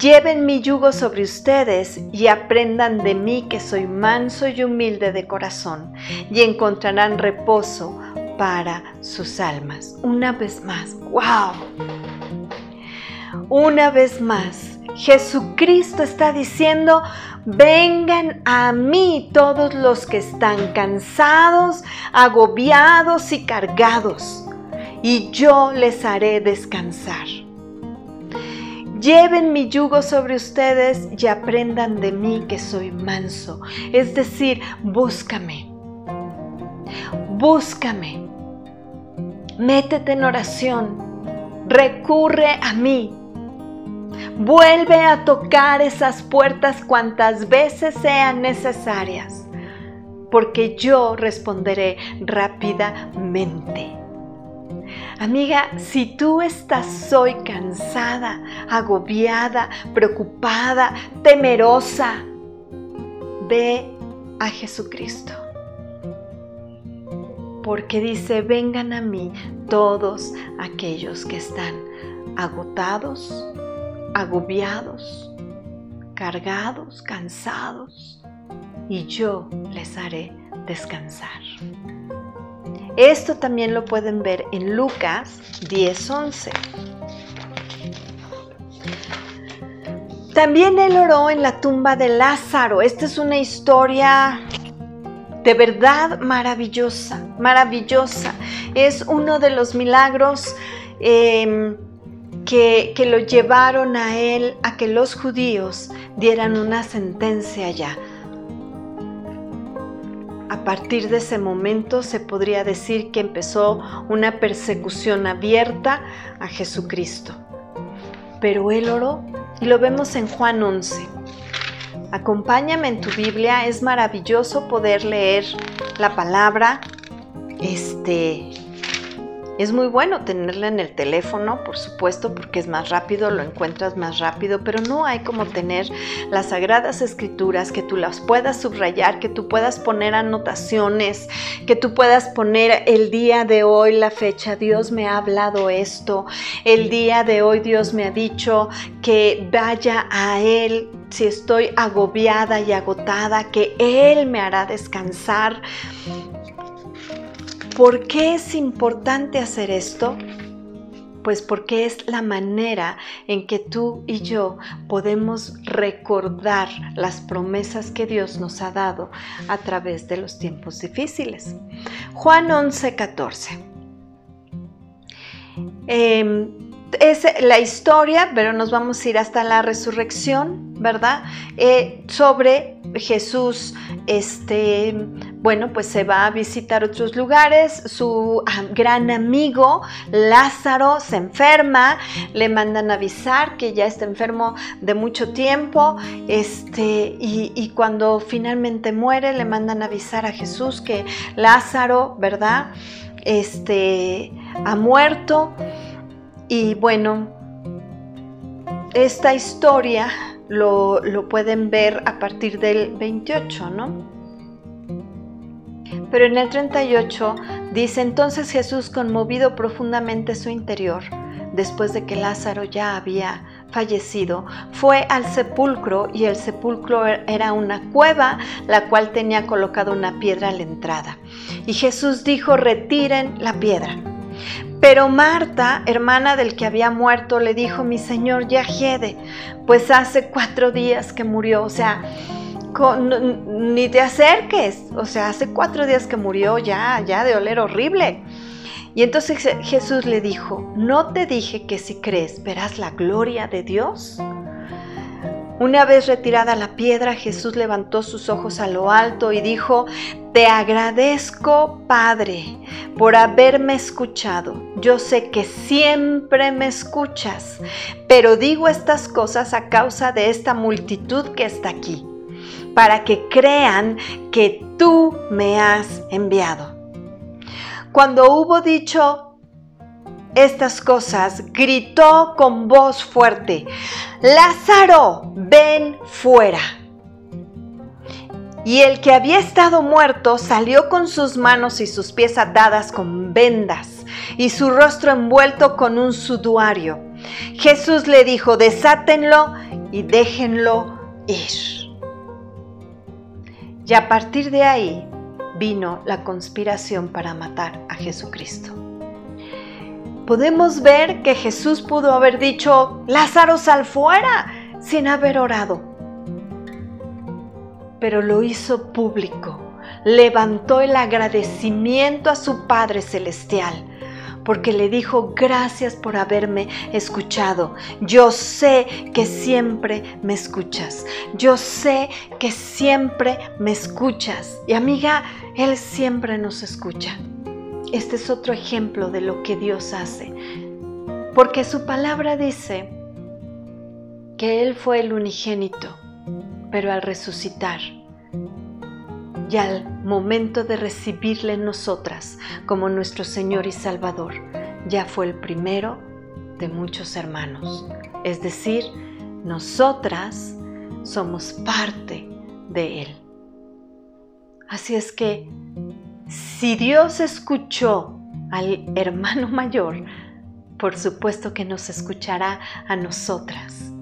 Lleven 0.00 0.46
mi 0.46 0.62
yugo 0.62 0.92
sobre 0.92 1.22
ustedes 1.24 2.00
y 2.10 2.28
aprendan 2.28 3.04
de 3.04 3.14
mí 3.14 3.46
que 3.50 3.60
soy 3.60 3.86
manso 3.86 4.48
y 4.48 4.64
humilde 4.64 5.12
de 5.12 5.26
corazón, 5.26 5.92
y 6.30 6.40
encontrarán 6.40 7.18
reposo 7.18 8.00
para 8.38 8.82
sus 9.02 9.40
almas. 9.40 9.98
Una 10.02 10.32
vez 10.32 10.64
más, 10.64 10.94
wow. 11.00 11.52
Una 13.50 13.90
vez 13.90 14.22
más, 14.22 14.73
Jesucristo 14.94 16.02
está 16.02 16.32
diciendo, 16.32 17.02
vengan 17.44 18.40
a 18.44 18.72
mí 18.72 19.30
todos 19.32 19.74
los 19.74 20.06
que 20.06 20.18
están 20.18 20.72
cansados, 20.72 21.82
agobiados 22.12 23.32
y 23.32 23.44
cargados, 23.44 24.46
y 25.02 25.30
yo 25.30 25.72
les 25.72 26.04
haré 26.04 26.40
descansar. 26.40 27.26
Lleven 29.00 29.52
mi 29.52 29.68
yugo 29.68 30.00
sobre 30.00 30.36
ustedes 30.36 31.08
y 31.18 31.26
aprendan 31.26 32.00
de 32.00 32.10
mí 32.10 32.44
que 32.48 32.58
soy 32.58 32.90
manso. 32.90 33.60
Es 33.92 34.14
decir, 34.14 34.62
búscame. 34.82 35.70
Búscame. 37.30 38.26
Métete 39.58 40.12
en 40.12 40.24
oración. 40.24 41.66
Recurre 41.68 42.58
a 42.62 42.72
mí. 42.72 43.23
Vuelve 44.38 44.96
a 44.96 45.24
tocar 45.24 45.80
esas 45.82 46.22
puertas 46.22 46.84
cuantas 46.84 47.48
veces 47.48 47.94
sean 47.94 48.42
necesarias, 48.42 49.46
porque 50.30 50.76
yo 50.76 51.16
responderé 51.16 51.96
rápidamente. 52.20 54.04
Amiga, 55.18 55.70
si 55.76 56.16
tú 56.16 56.42
estás 56.42 57.12
hoy 57.12 57.34
cansada, 57.44 58.42
agobiada, 58.68 59.70
preocupada, 59.94 60.94
temerosa, 61.22 62.22
ve 63.48 63.90
a 64.40 64.48
Jesucristo. 64.48 65.32
Porque 67.62 68.00
dice, 68.00 68.42
vengan 68.42 68.92
a 68.92 69.00
mí 69.00 69.32
todos 69.70 70.32
aquellos 70.58 71.24
que 71.24 71.36
están 71.36 71.74
agotados, 72.36 73.46
agobiados, 74.14 75.30
cargados, 76.14 77.02
cansados, 77.02 78.22
y 78.88 79.06
yo 79.06 79.48
les 79.72 79.96
haré 79.96 80.32
descansar. 80.66 81.40
Esto 82.96 83.36
también 83.36 83.74
lo 83.74 83.84
pueden 83.84 84.22
ver 84.22 84.44
en 84.52 84.76
Lucas 84.76 85.40
10:11. 85.68 86.52
También 90.32 90.78
él 90.78 90.96
oró 90.96 91.30
en 91.30 91.42
la 91.42 91.60
tumba 91.60 91.96
de 91.96 92.08
Lázaro. 92.08 92.82
Esta 92.82 93.04
es 93.04 93.18
una 93.18 93.38
historia 93.38 94.40
de 95.44 95.54
verdad 95.54 96.20
maravillosa, 96.20 97.24
maravillosa. 97.38 98.34
Es 98.74 99.02
uno 99.06 99.38
de 99.38 99.50
los 99.50 99.74
milagros 99.74 100.54
em, 100.98 101.76
que, 102.44 102.92
que 102.94 103.06
lo 103.06 103.18
llevaron 103.18 103.96
a 103.96 104.18
él 104.18 104.56
a 104.62 104.76
que 104.76 104.88
los 104.88 105.14
judíos 105.14 105.90
dieran 106.16 106.56
una 106.56 106.82
sentencia 106.82 107.70
ya 107.70 107.96
a 110.54 110.62
partir 110.64 111.08
de 111.08 111.18
ese 111.18 111.36
momento 111.36 112.02
se 112.02 112.20
podría 112.20 112.64
decir 112.64 113.10
que 113.10 113.20
empezó 113.20 113.82
una 114.08 114.40
persecución 114.40 115.26
abierta 115.26 116.00
a 116.38 116.46
Jesucristo. 116.46 117.34
Pero 118.40 118.70
él 118.70 118.88
oró 118.88 119.24
y 119.60 119.66
lo 119.66 119.78
vemos 119.78 120.14
en 120.16 120.28
Juan 120.28 120.62
11. 120.62 121.08
Acompáñame 122.12 122.88
en 122.88 123.00
tu 123.00 123.10
Biblia, 123.10 123.66
es 123.66 123.82
maravilloso 123.82 124.68
poder 124.68 125.04
leer 125.04 125.44
la 125.98 126.14
palabra 126.14 126.80
este 127.60 128.50
es 129.58 129.72
muy 129.72 129.86
bueno 129.86 130.24
tenerla 130.24 130.68
en 130.68 130.80
el 130.80 130.94
teléfono, 130.94 131.62
por 131.62 131.76
supuesto, 131.76 132.34
porque 132.34 132.58
es 132.58 132.66
más 132.66 132.88
rápido, 132.88 133.30
lo 133.30 133.42
encuentras 133.42 133.96
más 133.96 134.18
rápido, 134.18 134.64
pero 134.64 134.80
no 134.80 135.04
hay 135.04 135.20
como 135.20 135.46
tener 135.46 135.88
las 136.30 136.46
sagradas 136.46 137.02
escrituras, 137.02 137.70
que 137.70 137.82
tú 137.82 137.96
las 137.96 138.20
puedas 138.20 138.60
subrayar, 138.60 139.20
que 139.20 139.28
tú 139.28 139.48
puedas 139.48 139.78
poner 139.78 140.14
anotaciones, 140.14 141.28
que 141.66 141.76
tú 141.76 141.94
puedas 141.94 142.28
poner 142.30 142.82
el 142.86 143.10
día 143.10 143.44
de 143.44 143.62
hoy, 143.62 143.92
la 143.92 144.10
fecha, 144.10 144.56
Dios 144.56 144.90
me 144.90 145.06
ha 145.06 145.18
hablado 145.18 145.70
esto, 145.70 146.26
el 146.64 146.90
día 146.90 147.22
de 147.22 147.42
hoy 147.42 147.60
Dios 147.60 147.94
me 147.94 148.04
ha 148.04 148.10
dicho 148.10 148.68
que 149.02 149.48
vaya 149.52 150.06
a 150.10 150.40
Él 150.40 150.88
si 151.10 151.26
estoy 151.26 151.70
agobiada 151.76 152.60
y 152.60 152.72
agotada, 152.72 153.50
que 153.52 153.76
Él 153.78 154.26
me 154.26 154.40
hará 154.40 154.66
descansar. 154.66 155.62
¿Por 157.76 158.06
qué 158.06 158.36
es 158.36 158.54
importante 158.54 159.40
hacer 159.40 159.68
esto? 159.68 160.16
Pues 161.24 161.42
porque 161.42 161.86
es 161.86 162.06
la 162.06 162.22
manera 162.22 162.98
en 163.26 163.48
que 163.48 163.58
tú 163.58 164.04
y 164.06 164.20
yo 164.20 164.58
podemos 164.88 165.54
recordar 165.64 166.68
las 166.94 167.20
promesas 167.20 167.90
que 167.90 168.06
Dios 168.06 168.38
nos 168.38 168.62
ha 168.62 168.70
dado 168.70 169.10
a 169.48 169.58
través 169.58 170.06
de 170.06 170.18
los 170.18 170.38
tiempos 170.38 170.78
difíciles. 170.78 171.56
Juan 172.12 172.48
11, 172.48 172.94
14. 172.94 173.58
Em, 175.88 176.50
es 177.00 177.26
la 177.40 177.58
historia, 177.58 178.30
pero 178.36 178.52
nos 178.52 178.70
vamos 178.70 179.04
a 179.04 179.08
ir 179.08 179.18
hasta 179.18 179.42
la 179.42 179.62
resurrección, 179.62 180.74
¿verdad? 180.80 181.24
Eh, 181.56 182.04
sobre 182.06 182.76
Jesús, 182.94 183.74
este, 184.06 184.94
bueno, 185.44 185.74
pues 185.74 185.84
se 185.84 186.04
va 186.04 186.24
a 186.24 186.30
visitar 186.30 186.82
otros 186.84 187.14
lugares, 187.14 187.82
su 187.84 188.42
ah, 188.46 188.62
gran 188.72 189.10
amigo 189.10 189.82
Lázaro 190.10 191.00
se 191.00 191.16
enferma, 191.16 191.98
le 192.32 192.48
mandan 192.48 192.90
avisar 192.90 193.58
que 193.58 193.74
ya 193.74 193.84
está 193.84 194.06
enfermo 194.06 194.54
de 194.80 194.94
mucho 194.94 195.34
tiempo, 195.34 195.98
este, 196.28 197.14
y, 197.20 197.72
cuando 197.74 198.20
finalmente 198.20 198.90
muere 198.90 199.34
le 199.34 199.44
mandan 199.44 199.82
avisar 199.82 200.24
a 200.24 200.32
Jesús 200.32 200.80
que 200.80 201.04
Lázaro, 201.36 202.16
¿verdad? 202.18 202.68
Este, 203.26 204.32
ha 204.64 204.74
muerto. 204.76 205.52
Y 206.48 206.72
bueno, 206.74 207.28
esta 208.94 209.34
historia 209.34 210.08
lo, 210.48 211.02
pueden 211.28 211.68
ver 211.68 212.02
a 212.06 212.18
partir 212.18 212.58
del 212.58 212.94
28, 212.96 213.68
¿no? 213.68 214.13
Pero 216.10 216.26
en 216.26 216.36
el 216.36 216.48
38 216.48 217.36
dice, 217.72 218.00
entonces 218.00 218.50
Jesús, 218.50 218.90
conmovido 218.90 219.54
profundamente 219.54 220.34
su 220.34 220.48
interior, 220.48 221.02
después 221.52 221.92
de 221.92 222.04
que 222.04 222.16
Lázaro 222.16 222.64
ya 222.64 222.96
había 222.96 223.44
fallecido, 223.70 224.46
fue 224.72 225.06
al 225.08 225.24
sepulcro 225.24 226.08
y 226.12 226.24
el 226.24 226.36
sepulcro 226.36 227.06
era 227.06 227.52
una 227.52 227.90
cueva, 227.92 228.38
la 228.66 228.88
cual 228.88 229.12
tenía 229.12 229.46
colocado 229.46 229.92
una 229.92 230.18
piedra 230.18 230.48
a 230.48 230.52
la 230.52 230.62
entrada. 230.62 231.18
Y 231.66 231.74
Jesús 231.74 232.24
dijo, 232.24 232.56
retiren 232.56 233.36
la 233.38 233.54
piedra. 233.54 233.96
Pero 234.80 235.08
Marta, 235.08 235.82
hermana 235.86 236.36
del 236.36 236.56
que 236.56 236.66
había 236.66 236.90
muerto, 236.90 237.40
le 237.40 237.54
dijo, 237.54 237.84
mi 237.84 237.98
señor 237.98 238.48
ya 238.48 238.64
hiede, 238.64 239.16
pues 239.66 239.90
hace 239.90 240.28
cuatro 240.28 240.72
días 240.72 241.12
que 241.12 241.24
murió, 241.24 241.62
o 241.62 241.70
sea, 241.70 242.02
ni 243.02 243.88
te 243.88 244.00
acerques, 244.00 244.84
o 244.96 245.06
sea, 245.06 245.28
hace 245.28 245.48
cuatro 245.52 245.86
días 245.86 246.06
que 246.06 246.16
murió 246.16 246.58
ya, 246.58 247.02
ya 247.06 247.24
de 247.24 247.36
oler 247.36 247.58
horrible. 247.60 248.22
Y 248.94 249.02
entonces 249.02 249.48
Jesús 249.62 250.04
le 250.04 250.20
dijo, 250.20 250.72
¿no 250.76 251.12
te 251.12 251.26
dije 251.26 251.66
que 251.66 251.78
si 251.78 251.96
crees 251.96 252.42
verás 252.42 252.78
la 252.78 252.90
gloria 252.90 253.48
de 253.48 253.62
Dios? 253.62 254.20
Una 255.60 255.84
vez 255.84 256.06
retirada 256.08 256.56
la 256.56 256.74
piedra, 256.74 257.14
Jesús 257.14 257.54
levantó 257.54 258.02
sus 258.02 258.28
ojos 258.28 258.58
a 258.58 258.66
lo 258.66 258.90
alto 258.90 259.32
y 259.32 259.40
dijo, 259.40 259.86
Te 260.32 260.46
agradezco, 260.46 261.80
Padre, 261.86 262.44
por 262.98 263.14
haberme 263.14 263.74
escuchado. 263.74 264.60
Yo 264.80 264.98
sé 264.98 265.30
que 265.30 265.44
siempre 265.44 266.50
me 266.50 266.66
escuchas, 266.66 267.60
pero 268.08 268.36
digo 268.36 268.66
estas 268.66 269.06
cosas 269.06 269.54
a 269.54 269.68
causa 269.68 270.10
de 270.10 270.28
esta 270.28 270.54
multitud 270.54 271.28
que 271.36 271.44
está 271.44 271.68
aquí, 271.68 272.04
para 272.74 273.04
que 273.04 273.28
crean 273.28 273.96
que 274.30 274.64
tú 274.78 275.16
me 275.30 275.60
has 275.60 276.02
enviado. 276.10 276.74
Cuando 277.92 278.34
hubo 278.34 278.60
dicho 278.60 279.36
estas 280.34 280.80
cosas, 280.80 281.44
gritó 281.52 282.34
con 282.36 282.66
voz 282.66 283.04
fuerte, 283.04 283.66
Lázaro, 284.20 285.32
ven 285.36 285.96
fuera. 286.04 286.58
Y 288.64 288.80
el 288.80 289.00
que 289.00 289.12
había 289.12 289.38
estado 289.38 289.82
muerto 289.82 290.38
salió 290.38 290.88
con 290.88 291.06
sus 291.06 291.36
manos 291.36 291.80
y 291.80 291.86
sus 291.86 292.12
pies 292.12 292.38
atadas 292.38 292.90
con 292.90 293.34
vendas 293.34 294.06
y 294.38 294.50
su 294.50 294.70
rostro 294.70 295.12
envuelto 295.12 295.76
con 295.76 295.98
un 295.98 296.12
suduario. 296.12 296.98
Jesús 297.58 298.06
le 298.06 298.24
dijo, 298.24 298.56
desátenlo 298.56 299.52
y 299.92 300.02
déjenlo 300.02 300.98
ir. 301.26 301.83
Y 303.86 303.94
a 303.94 304.08
partir 304.08 304.50
de 304.50 304.62
ahí 304.62 305.06
vino 305.58 306.00
la 306.04 306.24
conspiración 306.24 307.08
para 307.08 307.34
matar 307.34 307.80
a 307.88 307.94
Jesucristo 307.94 308.84
podemos 310.26 310.80
ver 310.82 311.22
que 311.22 311.34
Jesús 311.34 311.82
pudo 311.82 312.12
haber 312.12 312.38
dicho, 312.38 313.02
Lázaro 313.06 313.58
sal 313.58 313.84
fuera, 313.84 314.46
sin 314.80 315.06
haber 315.06 315.38
orado. 315.38 315.80
Pero 318.00 318.22
lo 318.22 318.42
hizo 318.42 318.92
público, 318.92 319.60
levantó 320.04 320.80
el 320.80 320.96
agradecimiento 320.96 322.30
a 322.30 322.36
su 322.36 322.66
Padre 322.66 323.02
Celestial, 323.02 323.84
porque 324.44 324.72
le 324.72 324.88
dijo, 324.88 325.32
gracias 325.34 325.96
por 325.96 326.16
haberme 326.16 326.68
escuchado. 326.92 327.74
Yo 328.00 328.30
sé 328.30 328.86
que 329.12 329.26
siempre 329.26 330.18
me 330.22 330.34
escuchas. 330.34 331.06
Yo 331.34 331.56
sé 331.56 332.10
que 332.38 332.50
siempre 332.50 333.38
me 333.58 333.72
escuchas. 333.72 334.60
Y 334.66 334.74
amiga, 334.74 335.24
Él 335.56 335.76
siempre 335.76 336.38
nos 336.38 336.62
escucha. 336.62 337.18
Este 337.92 338.16
es 338.16 338.28
otro 338.28 338.52
ejemplo 338.52 339.10
de 339.10 339.20
lo 339.20 339.42
que 339.42 339.56
Dios 339.56 339.92
hace. 339.92 340.32
Porque 341.34 341.64
su 341.64 341.86
palabra 341.86 342.36
dice 342.36 342.90
que 344.36 344.62
Él 344.62 344.74
fue 344.74 345.00
el 345.00 345.12
unigénito, 345.12 345.96
pero 346.70 346.92
al 346.92 347.02
resucitar 347.02 347.80
y 349.50 349.56
al 349.56 349.84
momento 350.04 350.64
de 350.64 350.76
recibirle 350.76 351.54
en 351.54 351.64
nosotras 351.64 352.38
como 352.66 352.88
nuestro 352.88 353.24
Señor 353.24 353.66
y 353.66 353.72
Salvador, 353.72 354.34
ya 354.88 355.04
fue 355.04 355.26
el 355.26 355.34
primero 355.34 355.98
de 356.58 356.68
muchos 356.68 357.16
hermanos. 357.16 357.86
Es 358.24 358.42
decir, 358.42 358.84
nosotras 359.44 360.56
somos 361.02 361.52
parte 361.64 362.28
de 362.70 363.02
Él. 363.02 363.16
Así 364.68 364.94
es 364.94 365.12
que, 365.12 365.48
si 366.26 366.76
Dios 366.76 367.20
escuchó 367.20 368.18
al 368.50 368.86
hermano 368.96 369.48
mayor, 369.48 370.04
por 370.78 370.96
supuesto 370.96 371.54
que 371.54 371.64
nos 371.64 371.90
escuchará 371.90 372.60
a 372.88 372.96
nosotras 372.96 373.92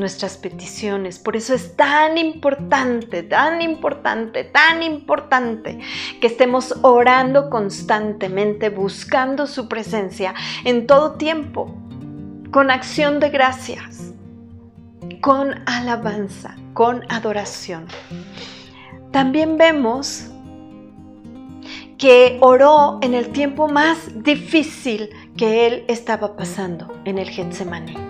nuestras 0.00 0.36
peticiones. 0.36 1.18
Por 1.18 1.36
eso 1.36 1.54
es 1.54 1.76
tan 1.76 2.18
importante, 2.18 3.22
tan 3.22 3.62
importante, 3.62 4.44
tan 4.44 4.82
importante 4.82 5.78
que 6.20 6.26
estemos 6.26 6.74
orando 6.82 7.50
constantemente, 7.50 8.70
buscando 8.70 9.46
su 9.46 9.68
presencia 9.68 10.34
en 10.64 10.86
todo 10.86 11.12
tiempo, 11.12 11.74
con 12.50 12.70
acción 12.70 13.20
de 13.20 13.30
gracias, 13.30 14.12
con 15.20 15.62
alabanza, 15.66 16.56
con 16.72 17.04
adoración. 17.08 17.86
También 19.12 19.56
vemos 19.56 20.30
que 21.98 22.38
oró 22.40 22.98
en 23.02 23.12
el 23.12 23.28
tiempo 23.28 23.68
más 23.68 24.22
difícil 24.24 25.10
que 25.36 25.66
él 25.66 25.84
estaba 25.86 26.34
pasando 26.34 26.90
en 27.04 27.18
el 27.18 27.28
Getsemaní 27.28 28.09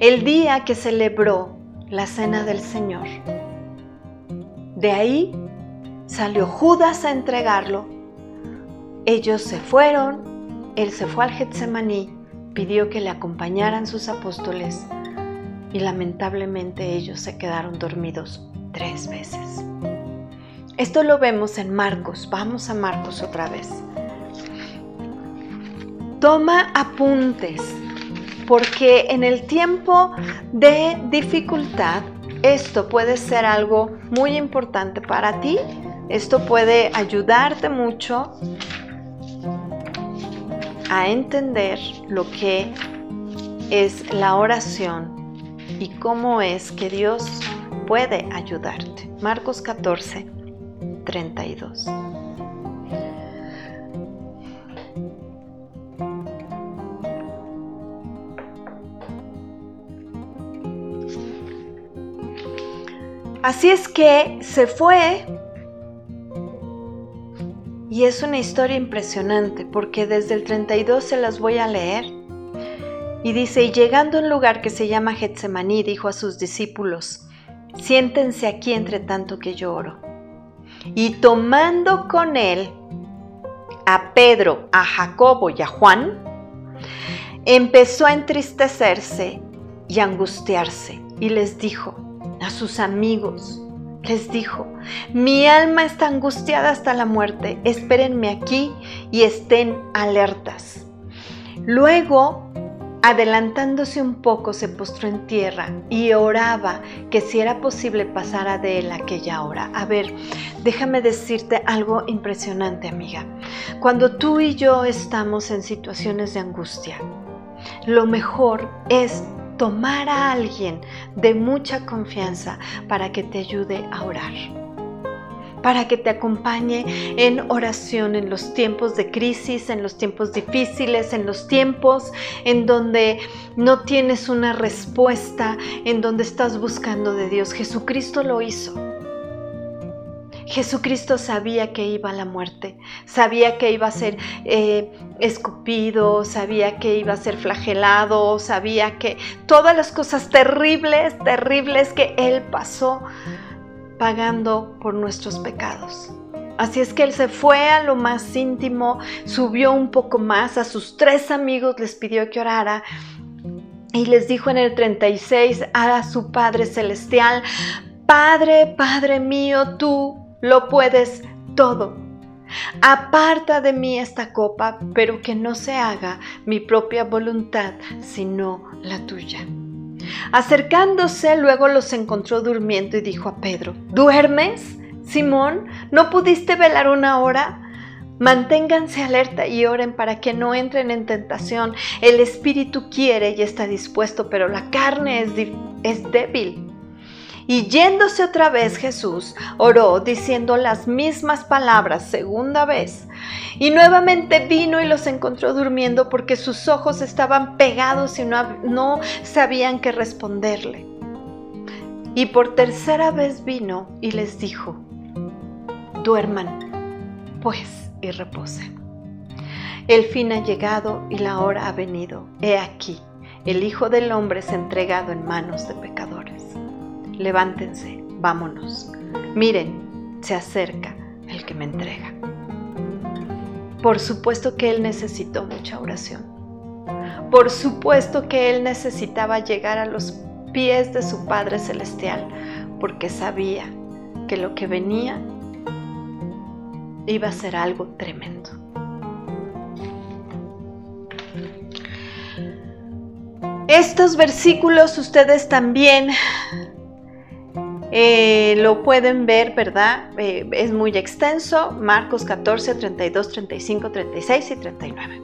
el 0.00 0.24
día 0.24 0.64
que 0.64 0.74
celebró 0.74 1.56
la 1.88 2.06
cena 2.06 2.44
del 2.44 2.60
Señor. 2.60 3.06
De 4.76 4.92
ahí 4.92 5.34
salió 6.06 6.46
Judas 6.46 7.04
a 7.04 7.12
entregarlo. 7.12 7.86
Ellos 9.04 9.42
se 9.42 9.58
fueron, 9.58 10.72
él 10.76 10.90
se 10.90 11.06
fue 11.06 11.24
al 11.24 11.30
Getsemaní, 11.30 12.10
pidió 12.54 12.90
que 12.90 13.00
le 13.00 13.10
acompañaran 13.10 13.86
sus 13.86 14.08
apóstoles 14.08 14.86
y 15.72 15.80
lamentablemente 15.80 16.94
ellos 16.94 17.20
se 17.20 17.38
quedaron 17.38 17.78
dormidos 17.78 18.42
tres 18.72 19.08
veces. 19.08 19.64
Esto 20.76 21.02
lo 21.02 21.18
vemos 21.18 21.56
en 21.56 21.74
Marcos. 21.74 22.28
Vamos 22.30 22.68
a 22.68 22.74
Marcos 22.74 23.22
otra 23.22 23.48
vez. 23.48 23.68
Toma 26.20 26.70
apuntes 26.74 27.62
porque 28.46 29.06
en 29.10 29.24
el 29.24 29.46
tiempo 29.46 30.12
de 30.52 30.96
dificultad 31.10 32.02
esto 32.42 32.88
puede 32.88 33.16
ser 33.16 33.44
algo 33.44 33.90
muy 34.10 34.36
importante 34.36 35.00
para 35.00 35.40
ti, 35.40 35.58
esto 36.08 36.44
puede 36.46 36.90
ayudarte 36.94 37.68
mucho 37.68 38.32
a 40.90 41.08
entender 41.08 41.78
lo 42.08 42.30
que 42.30 42.72
es 43.70 44.12
la 44.12 44.36
oración 44.36 45.16
y 45.80 45.88
cómo 45.98 46.40
es 46.40 46.70
que 46.72 46.88
Dios 46.88 47.40
puede 47.86 48.28
ayudarte. 48.32 49.10
Marcos 49.20 49.60
14, 49.62 50.26
32. 51.04 51.86
Así 63.46 63.70
es 63.70 63.86
que 63.86 64.40
se 64.40 64.66
fue 64.66 65.24
y 67.88 68.02
es 68.02 68.24
una 68.24 68.38
historia 68.38 68.76
impresionante 68.76 69.64
porque 69.64 70.04
desde 70.04 70.34
el 70.34 70.42
32 70.42 71.04
se 71.04 71.16
las 71.16 71.38
voy 71.38 71.58
a 71.58 71.68
leer. 71.68 72.06
Y 73.22 73.32
dice, 73.32 73.62
y 73.62 73.70
llegando 73.70 74.18
a 74.18 74.22
un 74.22 74.30
lugar 74.30 74.62
que 74.62 74.68
se 74.70 74.88
llama 74.88 75.14
Getsemaní, 75.14 75.84
dijo 75.84 76.08
a 76.08 76.12
sus 76.12 76.40
discípulos, 76.40 77.28
siéntense 77.76 78.48
aquí 78.48 78.72
entre 78.72 78.98
tanto 78.98 79.38
que 79.38 79.54
yo 79.54 79.72
oro. 79.72 80.00
Y 80.96 81.10
tomando 81.20 82.08
con 82.08 82.36
él 82.36 82.68
a 83.86 84.12
Pedro, 84.12 84.68
a 84.72 84.84
Jacobo 84.84 85.50
y 85.50 85.62
a 85.62 85.68
Juan, 85.68 86.20
empezó 87.44 88.06
a 88.06 88.12
entristecerse 88.12 89.40
y 89.86 90.00
angustiarse 90.00 91.00
y 91.20 91.28
les 91.28 91.58
dijo, 91.58 92.05
a 92.46 92.50
sus 92.50 92.78
amigos. 92.78 93.60
Les 94.04 94.30
dijo, 94.30 94.68
mi 95.12 95.48
alma 95.48 95.84
está 95.84 96.06
angustiada 96.06 96.70
hasta 96.70 96.94
la 96.94 97.04
muerte, 97.04 97.58
espérenme 97.64 98.28
aquí 98.28 98.72
y 99.10 99.22
estén 99.22 99.76
alertas. 99.94 100.86
Luego, 101.64 102.52
adelantándose 103.02 104.00
un 104.00 104.22
poco, 104.22 104.52
se 104.52 104.68
postró 104.68 105.08
en 105.08 105.26
tierra 105.26 105.70
y 105.90 106.12
oraba 106.12 106.82
que 107.10 107.20
si 107.20 107.40
era 107.40 107.60
posible 107.60 108.06
pasara 108.06 108.58
de 108.58 108.78
él 108.78 108.92
aquella 108.92 109.42
hora. 109.42 109.70
A 109.74 109.84
ver, 109.84 110.14
déjame 110.62 111.02
decirte 111.02 111.62
algo 111.66 112.04
impresionante, 112.06 112.86
amiga. 112.86 113.26
Cuando 113.80 114.18
tú 114.18 114.38
y 114.38 114.54
yo 114.54 114.84
estamos 114.84 115.50
en 115.50 115.64
situaciones 115.64 116.34
de 116.34 116.40
angustia, 116.40 116.98
lo 117.86 118.06
mejor 118.06 118.68
es 118.88 119.24
tomar 119.56 120.08
a 120.08 120.32
alguien 120.32 120.80
de 121.14 121.34
mucha 121.34 121.84
confianza 121.86 122.58
para 122.88 123.12
que 123.12 123.22
te 123.22 123.38
ayude 123.38 123.84
a 123.92 124.04
orar 124.04 124.32
para 125.66 125.88
que 125.88 125.96
te 125.96 126.10
acompañe 126.10 126.84
en 127.16 127.50
oración 127.50 128.14
en 128.14 128.30
los 128.30 128.54
tiempos 128.54 128.94
de 128.94 129.10
crisis, 129.10 129.68
en 129.68 129.82
los 129.82 129.98
tiempos 129.98 130.32
difíciles, 130.32 131.12
en 131.12 131.26
los 131.26 131.48
tiempos 131.48 132.12
en 132.44 132.66
donde 132.66 133.18
no 133.56 133.80
tienes 133.80 134.28
una 134.28 134.52
respuesta, 134.52 135.58
en 135.84 136.02
donde 136.02 136.22
estás 136.22 136.60
buscando 136.60 137.14
de 137.14 137.28
Dios. 137.28 137.52
Jesucristo 137.52 138.22
lo 138.22 138.42
hizo. 138.42 138.95
Jesucristo 140.46 141.18
sabía 141.18 141.72
que 141.72 141.86
iba 141.86 142.10
a 142.10 142.12
la 142.12 142.24
muerte, 142.24 142.78
sabía 143.04 143.58
que 143.58 143.72
iba 143.72 143.88
a 143.88 143.90
ser 143.90 144.16
eh, 144.44 144.90
escupido, 145.18 146.24
sabía 146.24 146.78
que 146.78 146.96
iba 146.96 147.14
a 147.14 147.16
ser 147.16 147.36
flagelado, 147.36 148.38
sabía 148.38 148.98
que 148.98 149.18
todas 149.46 149.76
las 149.76 149.90
cosas 149.90 150.30
terribles, 150.30 151.18
terribles 151.24 151.92
que 151.92 152.14
Él 152.16 152.42
pasó 152.50 153.02
pagando 153.98 154.76
por 154.80 154.94
nuestros 154.94 155.38
pecados. 155.40 156.12
Así 156.58 156.80
es 156.80 156.94
que 156.94 157.02
él 157.02 157.12
se 157.12 157.28
fue 157.28 157.68
a 157.68 157.82
lo 157.82 157.96
más 157.96 158.34
íntimo, 158.34 158.98
subió 159.26 159.72
un 159.72 159.90
poco 159.90 160.18
más, 160.18 160.56
a 160.56 160.64
sus 160.64 160.96
tres 160.96 161.30
amigos 161.30 161.78
les 161.78 161.94
pidió 161.94 162.30
que 162.30 162.40
orara 162.40 162.82
y 163.92 164.06
les 164.06 164.26
dijo 164.26 164.48
en 164.48 164.56
el 164.56 164.74
36 164.74 165.64
a 165.74 166.02
su 166.02 166.32
Padre 166.32 166.64
Celestial, 166.64 167.42
Padre, 168.06 168.74
Padre 168.76 169.20
mío, 169.20 169.76
tú 169.76 170.25
lo 170.46 170.68
puedes 170.68 171.22
todo. 171.56 171.96
Aparta 172.80 173.60
de 173.60 173.72
mí 173.72 173.98
esta 173.98 174.32
copa, 174.32 174.78
pero 174.94 175.20
que 175.20 175.34
no 175.34 175.54
se 175.56 175.74
haga 175.74 176.20
mi 176.44 176.60
propia 176.60 177.04
voluntad, 177.04 177.74
sino 178.00 178.64
la 178.82 179.04
tuya. 179.06 179.40
Acercándose, 180.30 181.36
luego 181.36 181.66
los 181.66 181.92
encontró 181.92 182.40
durmiendo 182.40 182.96
y 182.96 183.00
dijo 183.00 183.28
a 183.28 183.40
Pedro, 183.40 183.74
¿duermes? 183.88 184.78
Simón, 185.04 185.66
¿no 185.90 186.10
pudiste 186.10 186.54
velar 186.54 186.88
una 186.88 187.18
hora? 187.20 187.62
Manténganse 188.20 189.02
alerta 189.02 189.46
y 189.46 189.66
oren 189.66 189.94
para 189.94 190.20
que 190.20 190.32
no 190.32 190.54
entren 190.54 190.92
en 190.92 191.06
tentación. 191.06 191.74
El 192.00 192.20
espíritu 192.20 192.88
quiere 192.88 193.30
y 193.30 193.42
está 193.42 193.66
dispuesto, 193.66 194.30
pero 194.30 194.48
la 194.48 194.70
carne 194.70 195.22
es, 195.22 195.32
es 195.82 196.10
débil. 196.12 196.75
Y 197.46 197.68
yéndose 197.68 198.24
otra 198.24 198.50
vez 198.50 198.76
Jesús, 198.76 199.36
oró 199.56 200.00
diciendo 200.00 200.56
las 200.56 200.88
mismas 200.88 201.44
palabras 201.44 202.04
segunda 202.04 202.64
vez. 202.64 203.06
Y 203.58 203.70
nuevamente 203.70 204.46
vino 204.46 204.80
y 204.80 204.86
los 204.86 205.06
encontró 205.06 205.54
durmiendo 205.54 206.08
porque 206.08 206.36
sus 206.36 206.66
ojos 206.66 207.00
estaban 207.02 207.56
pegados 207.56 208.18
y 208.18 208.24
no, 208.24 208.56
no 208.64 209.00
sabían 209.22 209.78
qué 209.80 209.92
responderle. 209.92 210.84
Y 212.14 212.26
por 212.26 212.54
tercera 212.54 213.10
vez 213.10 213.44
vino 213.44 213.88
y 214.00 214.10
les 214.10 214.38
dijo, 214.38 214.76
duerman 216.02 216.66
pues 217.42 217.90
y 218.00 218.10
reposen. 218.10 218.74
El 219.86 220.04
fin 220.06 220.32
ha 220.32 220.42
llegado 220.42 221.06
y 221.10 221.18
la 221.18 221.38
hora 221.38 221.68
ha 221.68 221.72
venido. 221.72 222.26
He 222.40 222.58
aquí, 222.58 222.98
el 223.44 223.62
Hijo 223.62 223.88
del 223.88 224.10
Hombre 224.10 224.40
es 224.40 224.50
entregado 224.50 225.12
en 225.12 225.24
manos 225.24 225.68
de 225.68 225.74
pecadores. 225.74 226.05
Levántense, 227.18 228.04
vámonos. 228.20 228.92
Miren, 229.34 230.18
se 230.20 230.34
acerca 230.34 230.94
el 231.28 231.44
que 231.46 231.54
me 231.54 231.64
entrega. 231.64 232.12
Por 233.82 233.98
supuesto 233.98 234.56
que 234.56 234.70
él 234.70 234.82
necesitó 234.82 235.44
mucha 235.44 235.80
oración. 235.80 236.24
Por 237.30 237.50
supuesto 237.50 238.28
que 238.28 238.50
él 238.50 238.64
necesitaba 238.64 239.38
llegar 239.40 239.78
a 239.78 239.86
los 239.86 240.12
pies 240.52 240.92
de 240.92 241.02
su 241.02 241.26
Padre 241.26 241.58
Celestial, 241.58 242.28
porque 242.80 243.08
sabía 243.08 243.64
que 244.28 244.36
lo 244.36 244.54
que 244.54 244.66
venía 244.66 245.20
iba 247.06 247.28
a 247.28 247.32
ser 247.32 247.56
algo 247.56 247.86
tremendo. 247.98 248.50
Estos 253.68 254.16
versículos 254.16 254.96
ustedes 254.96 255.48
también 255.48 256.10
eh, 257.92 258.54
lo 258.58 258.82
pueden 258.82 259.26
ver, 259.26 259.54
¿verdad? 259.54 260.10
Eh, 260.18 260.48
es 260.52 260.72
muy 260.72 260.96
extenso, 260.96 261.72
Marcos 261.72 262.24
14, 262.24 262.74
32, 262.74 263.28
35, 263.32 263.90
36 263.90 264.50
y 264.50 264.56
39. 264.56 265.22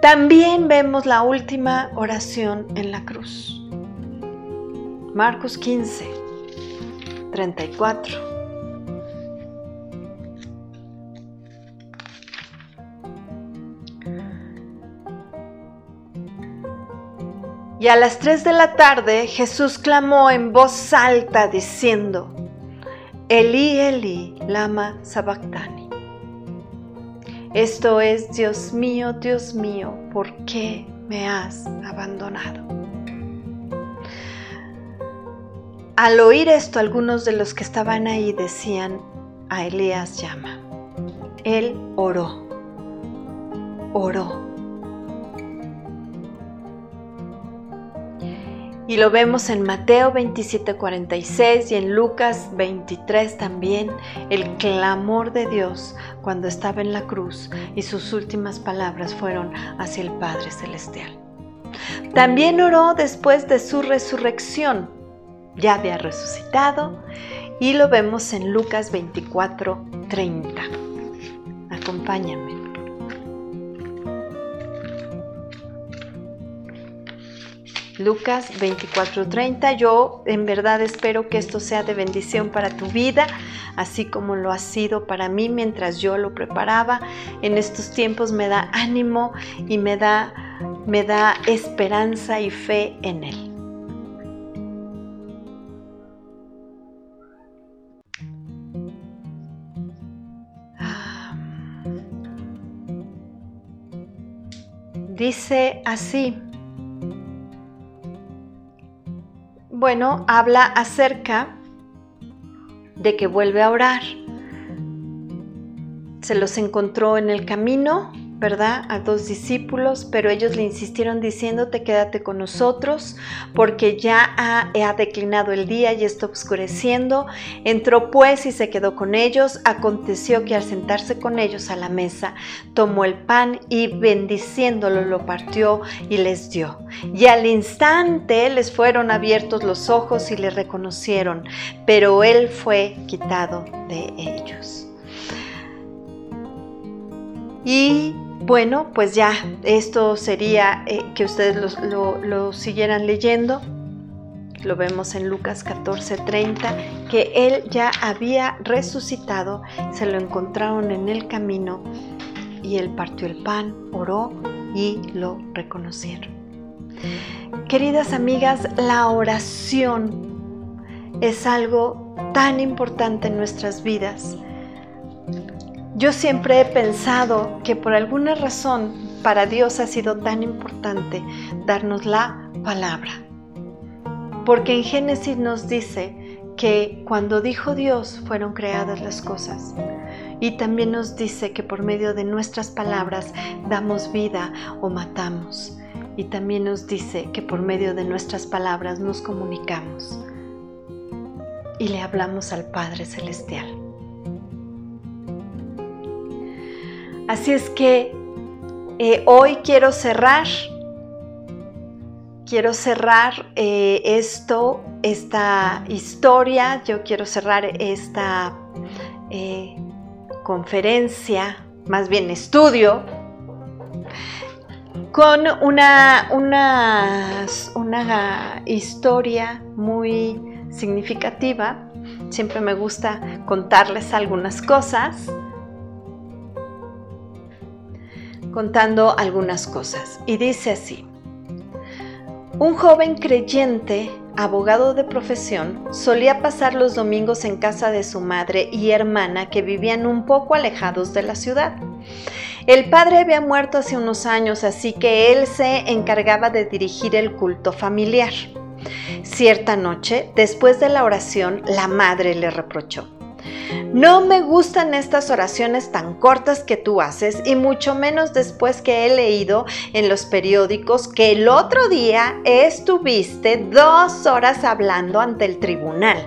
También 0.00 0.66
vemos 0.66 1.04
la 1.04 1.22
última 1.22 1.90
oración 1.94 2.66
en 2.74 2.90
la 2.90 3.04
cruz. 3.04 3.60
Marcos 5.14 5.58
15, 5.58 6.08
34. 7.32 8.39
Y 17.80 17.88
a 17.88 17.96
las 17.96 18.18
3 18.18 18.44
de 18.44 18.52
la 18.52 18.76
tarde 18.76 19.26
Jesús 19.26 19.78
clamó 19.78 20.30
en 20.30 20.52
voz 20.52 20.92
alta 20.92 21.48
diciendo, 21.48 22.28
Eli, 23.30 23.80
Eli, 23.80 24.34
lama 24.46 24.98
sabactani. 25.02 25.88
Esto 27.54 28.02
es, 28.02 28.32
Dios 28.32 28.74
mío, 28.74 29.14
Dios 29.14 29.54
mío, 29.54 29.94
¿por 30.12 30.30
qué 30.44 30.86
me 31.08 31.26
has 31.26 31.66
abandonado? 31.86 32.68
Al 35.96 36.20
oír 36.20 36.50
esto, 36.50 36.80
algunos 36.80 37.24
de 37.24 37.32
los 37.32 37.54
que 37.54 37.64
estaban 37.64 38.06
ahí 38.06 38.34
decían, 38.34 39.00
a 39.48 39.64
Elías 39.64 40.20
llama. 40.20 40.60
Él 41.44 41.74
oró, 41.96 42.46
oró 43.94 44.49
Y 48.90 48.96
lo 48.96 49.08
vemos 49.08 49.50
en 49.50 49.62
Mateo 49.62 50.12
27:46 50.12 51.70
y 51.70 51.76
en 51.76 51.94
Lucas 51.94 52.50
23 52.54 53.38
también, 53.38 53.88
el 54.30 54.56
clamor 54.56 55.32
de 55.32 55.46
Dios 55.46 55.94
cuando 56.22 56.48
estaba 56.48 56.80
en 56.80 56.92
la 56.92 57.06
cruz 57.06 57.50
y 57.76 57.82
sus 57.82 58.12
últimas 58.12 58.58
palabras 58.58 59.14
fueron 59.14 59.52
hacia 59.78 60.02
el 60.02 60.10
Padre 60.14 60.50
Celestial. 60.50 61.16
También 62.14 62.60
oró 62.60 62.94
después 62.94 63.46
de 63.46 63.60
su 63.60 63.80
resurrección. 63.80 64.90
Ya 65.54 65.74
había 65.74 65.96
resucitado 65.96 67.00
y 67.60 67.74
lo 67.74 67.88
vemos 67.88 68.32
en 68.32 68.52
Lucas 68.52 68.90
24:30. 68.90 70.62
Acompáñame. 71.70 72.59
Lucas 78.00 78.50
24:30. 78.58 79.76
Yo 79.76 80.22
en 80.26 80.46
verdad 80.46 80.80
espero 80.80 81.28
que 81.28 81.38
esto 81.38 81.60
sea 81.60 81.82
de 81.82 81.94
bendición 81.94 82.48
para 82.48 82.70
tu 82.70 82.86
vida, 82.86 83.26
así 83.76 84.06
como 84.06 84.36
lo 84.36 84.50
ha 84.50 84.58
sido 84.58 85.06
para 85.06 85.28
mí 85.28 85.48
mientras 85.48 86.00
yo 86.00 86.16
lo 86.16 86.34
preparaba. 86.34 87.00
En 87.42 87.58
estos 87.58 87.90
tiempos 87.90 88.32
me 88.32 88.48
da 88.48 88.70
ánimo 88.72 89.32
y 89.68 89.76
me 89.78 89.96
da, 89.96 90.32
me 90.86 91.04
da 91.04 91.34
esperanza 91.46 92.40
y 92.40 92.50
fe 92.50 92.96
en 93.02 93.24
Él. 93.24 93.46
Dice 105.20 105.82
así, 105.84 106.34
bueno, 109.80 110.26
habla 110.28 110.64
acerca 110.66 111.56
de 112.96 113.16
que 113.16 113.26
vuelve 113.26 113.62
a 113.62 113.70
orar. 113.70 114.02
Se 116.20 116.34
los 116.34 116.58
encontró 116.58 117.16
en 117.16 117.30
el 117.30 117.46
camino 117.46 118.12
¿verdad? 118.40 118.86
A 118.88 119.00
dos 119.00 119.26
discípulos, 119.28 120.06
pero 120.10 120.30
ellos 120.30 120.56
le 120.56 120.62
insistieron 120.62 121.20
diciéndote 121.20 121.82
quédate 121.82 122.22
con 122.22 122.38
nosotros 122.38 123.16
porque 123.54 123.98
ya 123.98 124.34
ha, 124.38 124.94
declinado 124.96 125.52
el 125.52 125.68
día 125.68 125.92
y 125.92 126.04
está 126.04 126.26
oscureciendo. 126.26 127.26
Entró 127.64 128.10
pues 128.10 128.46
y 128.46 128.52
se 128.52 128.70
quedó 128.70 128.96
con 128.96 129.14
ellos. 129.14 129.60
Aconteció 129.66 130.46
que 130.46 130.56
al 130.56 130.62
sentarse 130.62 131.18
con 131.18 131.38
ellos 131.38 131.68
a 131.68 131.76
la 131.76 131.90
mesa, 131.90 132.34
tomó 132.72 133.04
el 133.04 133.14
pan 133.14 133.60
y 133.68 133.88
bendiciéndolo 133.88 135.02
lo 135.02 135.26
partió 135.26 135.82
y 136.08 136.16
les 136.16 136.50
dio. 136.50 136.78
Y 137.14 137.26
al 137.26 137.44
instante 137.44 138.48
les 138.48 138.72
fueron 138.72 139.10
abiertos 139.10 139.62
los 139.64 139.90
ojos 139.90 140.30
y 140.30 140.38
le 140.38 140.48
reconocieron, 140.48 141.44
pero 141.86 142.24
él 142.24 142.48
fue 142.48 142.96
quitado 143.06 143.66
de 143.88 144.14
ellos. 144.16 144.86
Y 147.64 148.14
bueno, 148.40 148.86
pues 148.94 149.14
ya, 149.14 149.32
esto 149.64 150.16
sería 150.16 150.82
eh, 150.86 151.04
que 151.14 151.24
ustedes 151.24 151.76
lo, 151.82 152.52
siguieran 152.52 153.06
leyendo. 153.06 153.60
Lo 154.64 154.76
vemos 154.76 155.14
en 155.14 155.28
Lucas 155.28 155.64
14:30, 155.64 157.08
que 157.10 157.32
él 157.34 157.64
ya 157.70 157.90
había 158.02 158.56
resucitado, 158.62 159.62
se 159.92 160.06
lo 160.06 160.18
encontraron 160.18 160.90
en 160.90 161.08
el 161.08 161.28
camino 161.28 161.82
y 162.62 162.76
él 162.76 162.90
partió 162.90 163.26
el 163.26 163.42
pan, 163.42 163.74
oró 163.92 164.32
y 164.74 165.00
lo 165.14 165.38
reconocieron. 165.54 166.30
Queridas 167.68 168.12
amigas, 168.12 168.68
la 168.76 169.08
oración 169.08 170.80
es 171.20 171.46
algo 171.46 172.14
tan 172.32 172.58
importante 172.58 173.28
en 173.28 173.36
nuestras 173.36 173.82
vidas 173.82 174.36
yo 176.00 176.14
siempre 176.14 176.62
he 176.62 176.64
pensado 176.64 177.60
que 177.62 177.76
por 177.76 177.92
alguna 177.92 178.34
razón 178.34 178.94
para 179.22 179.44
Dios 179.44 179.80
ha 179.80 179.86
sido 179.86 180.16
tan 180.16 180.42
importante 180.42 181.22
darnos 181.66 182.06
la 182.06 182.50
palabra. 182.64 183.10
Porque 184.46 184.76
en 184.76 184.82
Génesis 184.82 185.36
nos 185.36 185.68
dice 185.68 186.40
que 186.56 187.04
cuando 187.06 187.42
dijo 187.42 187.74
Dios 187.74 188.22
fueron 188.26 188.54
creadas 188.54 189.02
las 189.02 189.20
cosas. 189.20 189.74
Y 190.40 190.52
también 190.52 190.92
nos 190.92 191.16
dice 191.16 191.52
que 191.52 191.62
por 191.62 191.82
medio 191.82 192.14
de 192.14 192.24
nuestras 192.24 192.70
palabras 192.70 193.34
damos 193.68 194.10
vida 194.10 194.54
o 194.80 194.88
matamos. 194.88 195.76
Y 196.16 196.24
también 196.24 196.64
nos 196.64 196.86
dice 196.86 197.28
que 197.34 197.42
por 197.42 197.60
medio 197.60 197.94
de 197.94 198.04
nuestras 198.04 198.46
palabras 198.46 199.00
nos 199.00 199.20
comunicamos 199.20 200.18
y 201.78 201.88
le 201.88 202.00
hablamos 202.00 202.54
al 202.54 202.70
Padre 202.70 203.04
Celestial. 203.04 203.79
Así 207.30 207.52
es 207.52 207.70
que 207.70 208.12
eh, 208.98 209.22
hoy 209.24 209.58
quiero 209.62 209.92
cerrar, 209.92 210.48
quiero 212.44 212.74
cerrar 212.74 213.52
eh, 213.54 214.02
esto, 214.04 214.80
esta 215.04 215.84
historia, 215.86 216.82
yo 216.82 217.04
quiero 217.04 217.24
cerrar 217.26 217.66
esta 217.80 218.52
eh, 219.30 219.76
conferencia, 220.42 221.64
más 221.86 222.08
bien 222.08 222.30
estudio, 222.30 223.04
con 225.12 225.42
una, 225.62 226.30
una, 226.32 227.46
una 227.76 228.62
historia 228.66 229.62
muy 229.76 230.36
significativa. 230.72 231.76
Siempre 232.30 232.60
me 232.60 232.74
gusta 232.74 233.20
contarles 233.46 234.12
algunas 234.14 234.60
cosas 234.60 235.30
contando 238.52 239.16
algunas 239.18 239.66
cosas. 239.66 240.20
Y 240.26 240.36
dice 240.36 240.72
así, 240.72 241.06
un 242.58 242.76
joven 242.76 243.14
creyente, 243.14 244.10
abogado 244.36 244.92
de 244.92 245.04
profesión, 245.04 245.82
solía 245.92 246.42
pasar 246.42 246.74
los 246.74 246.94
domingos 246.94 247.44
en 247.44 247.56
casa 247.56 247.90
de 247.90 248.04
su 248.04 248.20
madre 248.20 248.68
y 248.70 248.90
hermana 248.90 249.48
que 249.48 249.62
vivían 249.62 250.06
un 250.06 250.26
poco 250.26 250.54
alejados 250.54 251.14
de 251.14 251.22
la 251.22 251.34
ciudad. 251.34 251.72
El 252.66 252.90
padre 252.90 253.18
había 253.18 253.40
muerto 253.40 253.78
hace 253.78 253.96
unos 253.96 254.26
años, 254.26 254.64
así 254.64 254.92
que 254.92 255.32
él 255.32 255.46
se 255.46 255.90
encargaba 255.90 256.50
de 256.50 256.66
dirigir 256.66 257.16
el 257.16 257.32
culto 257.32 257.72
familiar. 257.72 258.32
Cierta 259.22 259.76
noche, 259.76 260.30
después 260.36 260.80
de 260.80 260.90
la 260.90 261.04
oración, 261.04 261.62
la 261.66 261.88
madre 261.88 262.34
le 262.34 262.50
reprochó. 262.50 263.19
No 263.92 264.20
me 264.20 264.40
gustan 264.40 264.94
estas 264.94 265.30
oraciones 265.30 265.90
tan 265.90 266.14
cortas 266.14 266.62
que 266.62 266.76
tú 266.76 267.00
haces 267.00 267.42
y 267.44 267.56
mucho 267.56 267.94
menos 267.94 268.32
después 268.32 268.82
que 268.82 269.06
he 269.06 269.16
leído 269.16 269.66
en 269.92 270.08
los 270.08 270.26
periódicos 270.26 271.08
que 271.08 271.32
el 271.32 271.48
otro 271.48 271.88
día 271.88 272.40
estuviste 272.44 273.56
dos 273.56 274.26
horas 274.26 274.64
hablando 274.64 275.20
ante 275.20 275.44
el 275.44 275.58
tribunal. 275.58 276.18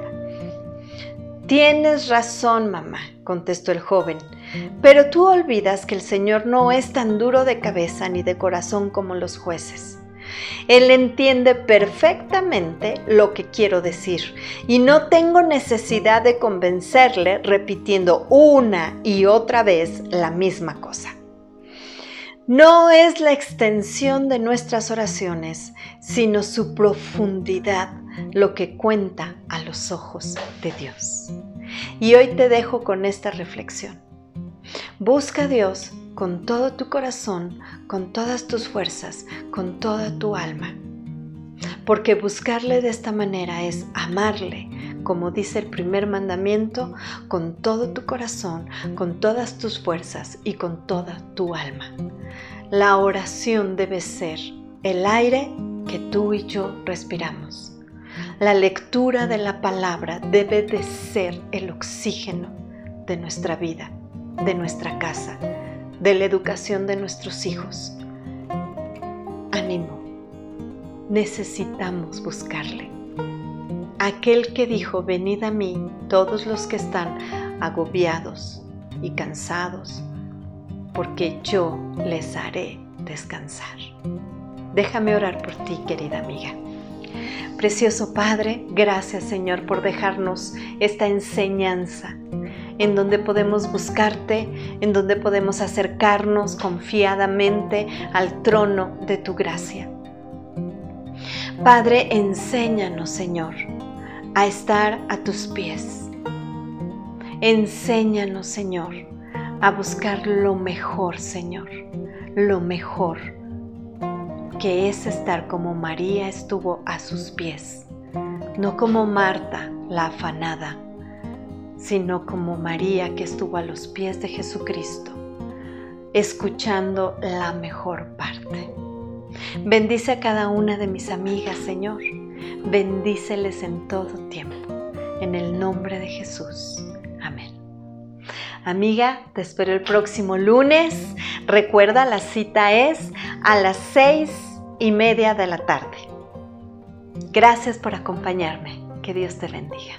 Tienes 1.47 2.07
razón, 2.09 2.71
mamá, 2.71 2.99
contestó 3.23 3.71
el 3.71 3.79
joven, 3.79 4.17
pero 4.81 5.09
tú 5.09 5.27
olvidas 5.27 5.85
que 5.85 5.95
el 5.95 6.01
Señor 6.01 6.45
no 6.45 6.71
es 6.71 6.93
tan 6.93 7.17
duro 7.17 7.45
de 7.45 7.59
cabeza 7.59 8.09
ni 8.09 8.23
de 8.23 8.37
corazón 8.37 8.89
como 8.89 9.15
los 9.15 9.37
jueces. 9.37 9.99
Él 10.67 10.91
entiende 10.91 11.55
perfectamente 11.55 12.95
lo 13.07 13.33
que 13.33 13.45
quiero 13.45 13.81
decir 13.81 14.35
y 14.67 14.79
no 14.79 15.07
tengo 15.07 15.41
necesidad 15.41 16.21
de 16.21 16.39
convencerle 16.39 17.39
repitiendo 17.39 18.27
una 18.29 18.99
y 19.03 19.25
otra 19.25 19.63
vez 19.63 20.01
la 20.09 20.31
misma 20.31 20.79
cosa. 20.81 21.15
No 22.45 22.89
es 22.89 23.21
la 23.21 23.31
extensión 23.31 24.27
de 24.27 24.37
nuestras 24.37 24.91
oraciones, 24.91 25.73
sino 26.01 26.43
su 26.43 26.75
profundidad 26.75 27.93
lo 28.33 28.53
que 28.53 28.75
cuenta 28.75 29.35
a 29.47 29.63
los 29.63 29.93
ojos 29.93 30.35
de 30.61 30.73
Dios. 30.73 31.31
Y 32.01 32.15
hoy 32.15 32.35
te 32.35 32.49
dejo 32.49 32.83
con 32.83 33.05
esta 33.05 33.31
reflexión. 33.31 34.01
Busca 34.99 35.43
a 35.43 35.47
Dios 35.47 35.93
con 36.15 36.45
todo 36.45 36.73
tu 36.73 36.89
corazón, 36.89 37.59
con 37.87 38.13
todas 38.13 38.47
tus 38.47 38.67
fuerzas, 38.67 39.25
con 39.51 39.79
toda 39.79 40.17
tu 40.19 40.35
alma. 40.35 40.75
Porque 41.85 42.15
buscarle 42.15 42.81
de 42.81 42.89
esta 42.89 43.11
manera 43.11 43.63
es 43.63 43.85
amarle, 43.93 44.69
como 45.03 45.31
dice 45.31 45.59
el 45.59 45.67
primer 45.67 46.07
mandamiento, 46.07 46.93
con 47.27 47.55
todo 47.55 47.89
tu 47.89 48.05
corazón, 48.05 48.67
con 48.95 49.19
todas 49.19 49.57
tus 49.57 49.79
fuerzas 49.79 50.39
y 50.43 50.53
con 50.53 50.85
toda 50.87 51.17
tu 51.35 51.55
alma. 51.55 51.91
La 52.69 52.97
oración 52.97 53.75
debe 53.75 54.01
ser 54.01 54.39
el 54.83 55.05
aire 55.05 55.51
que 55.87 55.99
tú 55.99 56.33
y 56.33 56.45
yo 56.45 56.75
respiramos. 56.85 57.73
La 58.39 58.53
lectura 58.53 59.27
de 59.27 59.37
la 59.37 59.61
palabra 59.61 60.19
debe 60.19 60.63
de 60.63 60.83
ser 60.83 61.39
el 61.51 61.69
oxígeno 61.71 62.49
de 63.07 63.17
nuestra 63.17 63.55
vida, 63.55 63.91
de 64.45 64.53
nuestra 64.53 64.97
casa, 64.99 65.37
de 66.03 66.13
la 66.13 66.25
educación 66.25 66.85
de 66.85 66.97
nuestros 66.97 67.45
hijos. 67.45 67.93
Ánimo, 69.53 70.01
necesitamos 71.09 72.21
buscarle. 72.21 72.89
Aquel 73.99 74.53
que 74.53 74.67
dijo, 74.67 75.01
venid 75.01 75.43
a 75.43 75.51
mí 75.51 75.89
todos 76.09 76.45
los 76.45 76.67
que 76.67 76.75
están 76.75 77.17
agobiados 77.61 78.61
y 79.01 79.11
cansados, 79.11 80.03
porque 80.93 81.39
yo 81.41 81.79
les 82.05 82.35
haré 82.35 82.77
descansar. 83.05 83.77
Déjame 84.75 85.15
orar 85.15 85.41
por 85.41 85.55
ti, 85.63 85.79
querida 85.87 86.19
amiga. 86.19 86.53
Precioso 87.55 88.13
Padre, 88.13 88.65
gracias 88.71 89.23
Señor 89.23 89.65
por 89.65 89.81
dejarnos 89.81 90.53
esta 90.81 91.07
enseñanza 91.07 92.17
en 92.77 92.95
donde 92.95 93.19
podemos 93.19 93.71
buscarte, 93.71 94.49
en 94.81 94.93
donde 94.93 95.15
podemos 95.15 95.61
acercarnos 95.61 96.55
confiadamente 96.55 97.87
al 98.13 98.41
trono 98.41 98.97
de 99.07 99.17
tu 99.17 99.35
gracia. 99.35 99.89
Padre, 101.63 102.07
enséñanos, 102.11 103.09
Señor, 103.09 103.55
a 104.35 104.45
estar 104.45 104.99
a 105.09 105.17
tus 105.17 105.47
pies. 105.47 106.09
Enséñanos, 107.41 108.47
Señor, 108.47 108.93
a 109.61 109.71
buscar 109.71 110.25
lo 110.25 110.55
mejor, 110.55 111.19
Señor, 111.19 111.69
lo 112.35 112.59
mejor, 112.59 113.17
que 114.59 114.89
es 114.89 115.05
estar 115.05 115.47
como 115.47 115.73
María 115.73 116.27
estuvo 116.27 116.81
a 116.85 116.99
sus 116.99 117.31
pies, 117.31 117.85
no 118.57 118.75
como 118.77 119.05
Marta, 119.05 119.71
la 119.89 120.07
afanada, 120.07 120.77
sino 121.83 122.25
como 122.25 122.55
María 122.55 123.13
que 123.13 123.25
estuvo 123.25 123.57
a 123.57 123.61
los 123.61 123.87
pies 123.87 124.21
de 124.21 124.29
Jesucristo, 124.29 125.11
escuchando 126.13 127.17
la 127.21 127.51
mejor 127.51 128.15
parte. 128.15 128.69
Bendice 129.65 130.13
a 130.13 130.19
cada 130.19 130.47
una 130.47 130.77
de 130.77 130.87
mis 130.87 131.09
amigas, 131.09 131.57
Señor. 131.57 132.01
Bendíceles 132.65 133.63
en 133.63 133.87
todo 133.87 134.07
tiempo. 134.29 134.55
En 135.19 135.35
el 135.35 135.59
nombre 135.59 135.99
de 135.99 136.07
Jesús. 136.07 136.83
Amén. 137.21 137.51
Amiga, 138.63 139.21
te 139.33 139.41
espero 139.41 139.73
el 139.73 139.81
próximo 139.81 140.37
lunes. 140.37 141.13
Recuerda, 141.47 142.05
la 142.05 142.19
cita 142.19 142.71
es 142.71 143.11
a 143.43 143.59
las 143.59 143.77
seis 143.77 144.31
y 144.79 144.91
media 144.91 145.33
de 145.33 145.47
la 145.47 145.57
tarde. 145.57 145.97
Gracias 147.31 147.77
por 147.77 147.93
acompañarme. 147.93 148.81
Que 149.01 149.13
Dios 149.13 149.37
te 149.37 149.47
bendiga. 149.47 149.95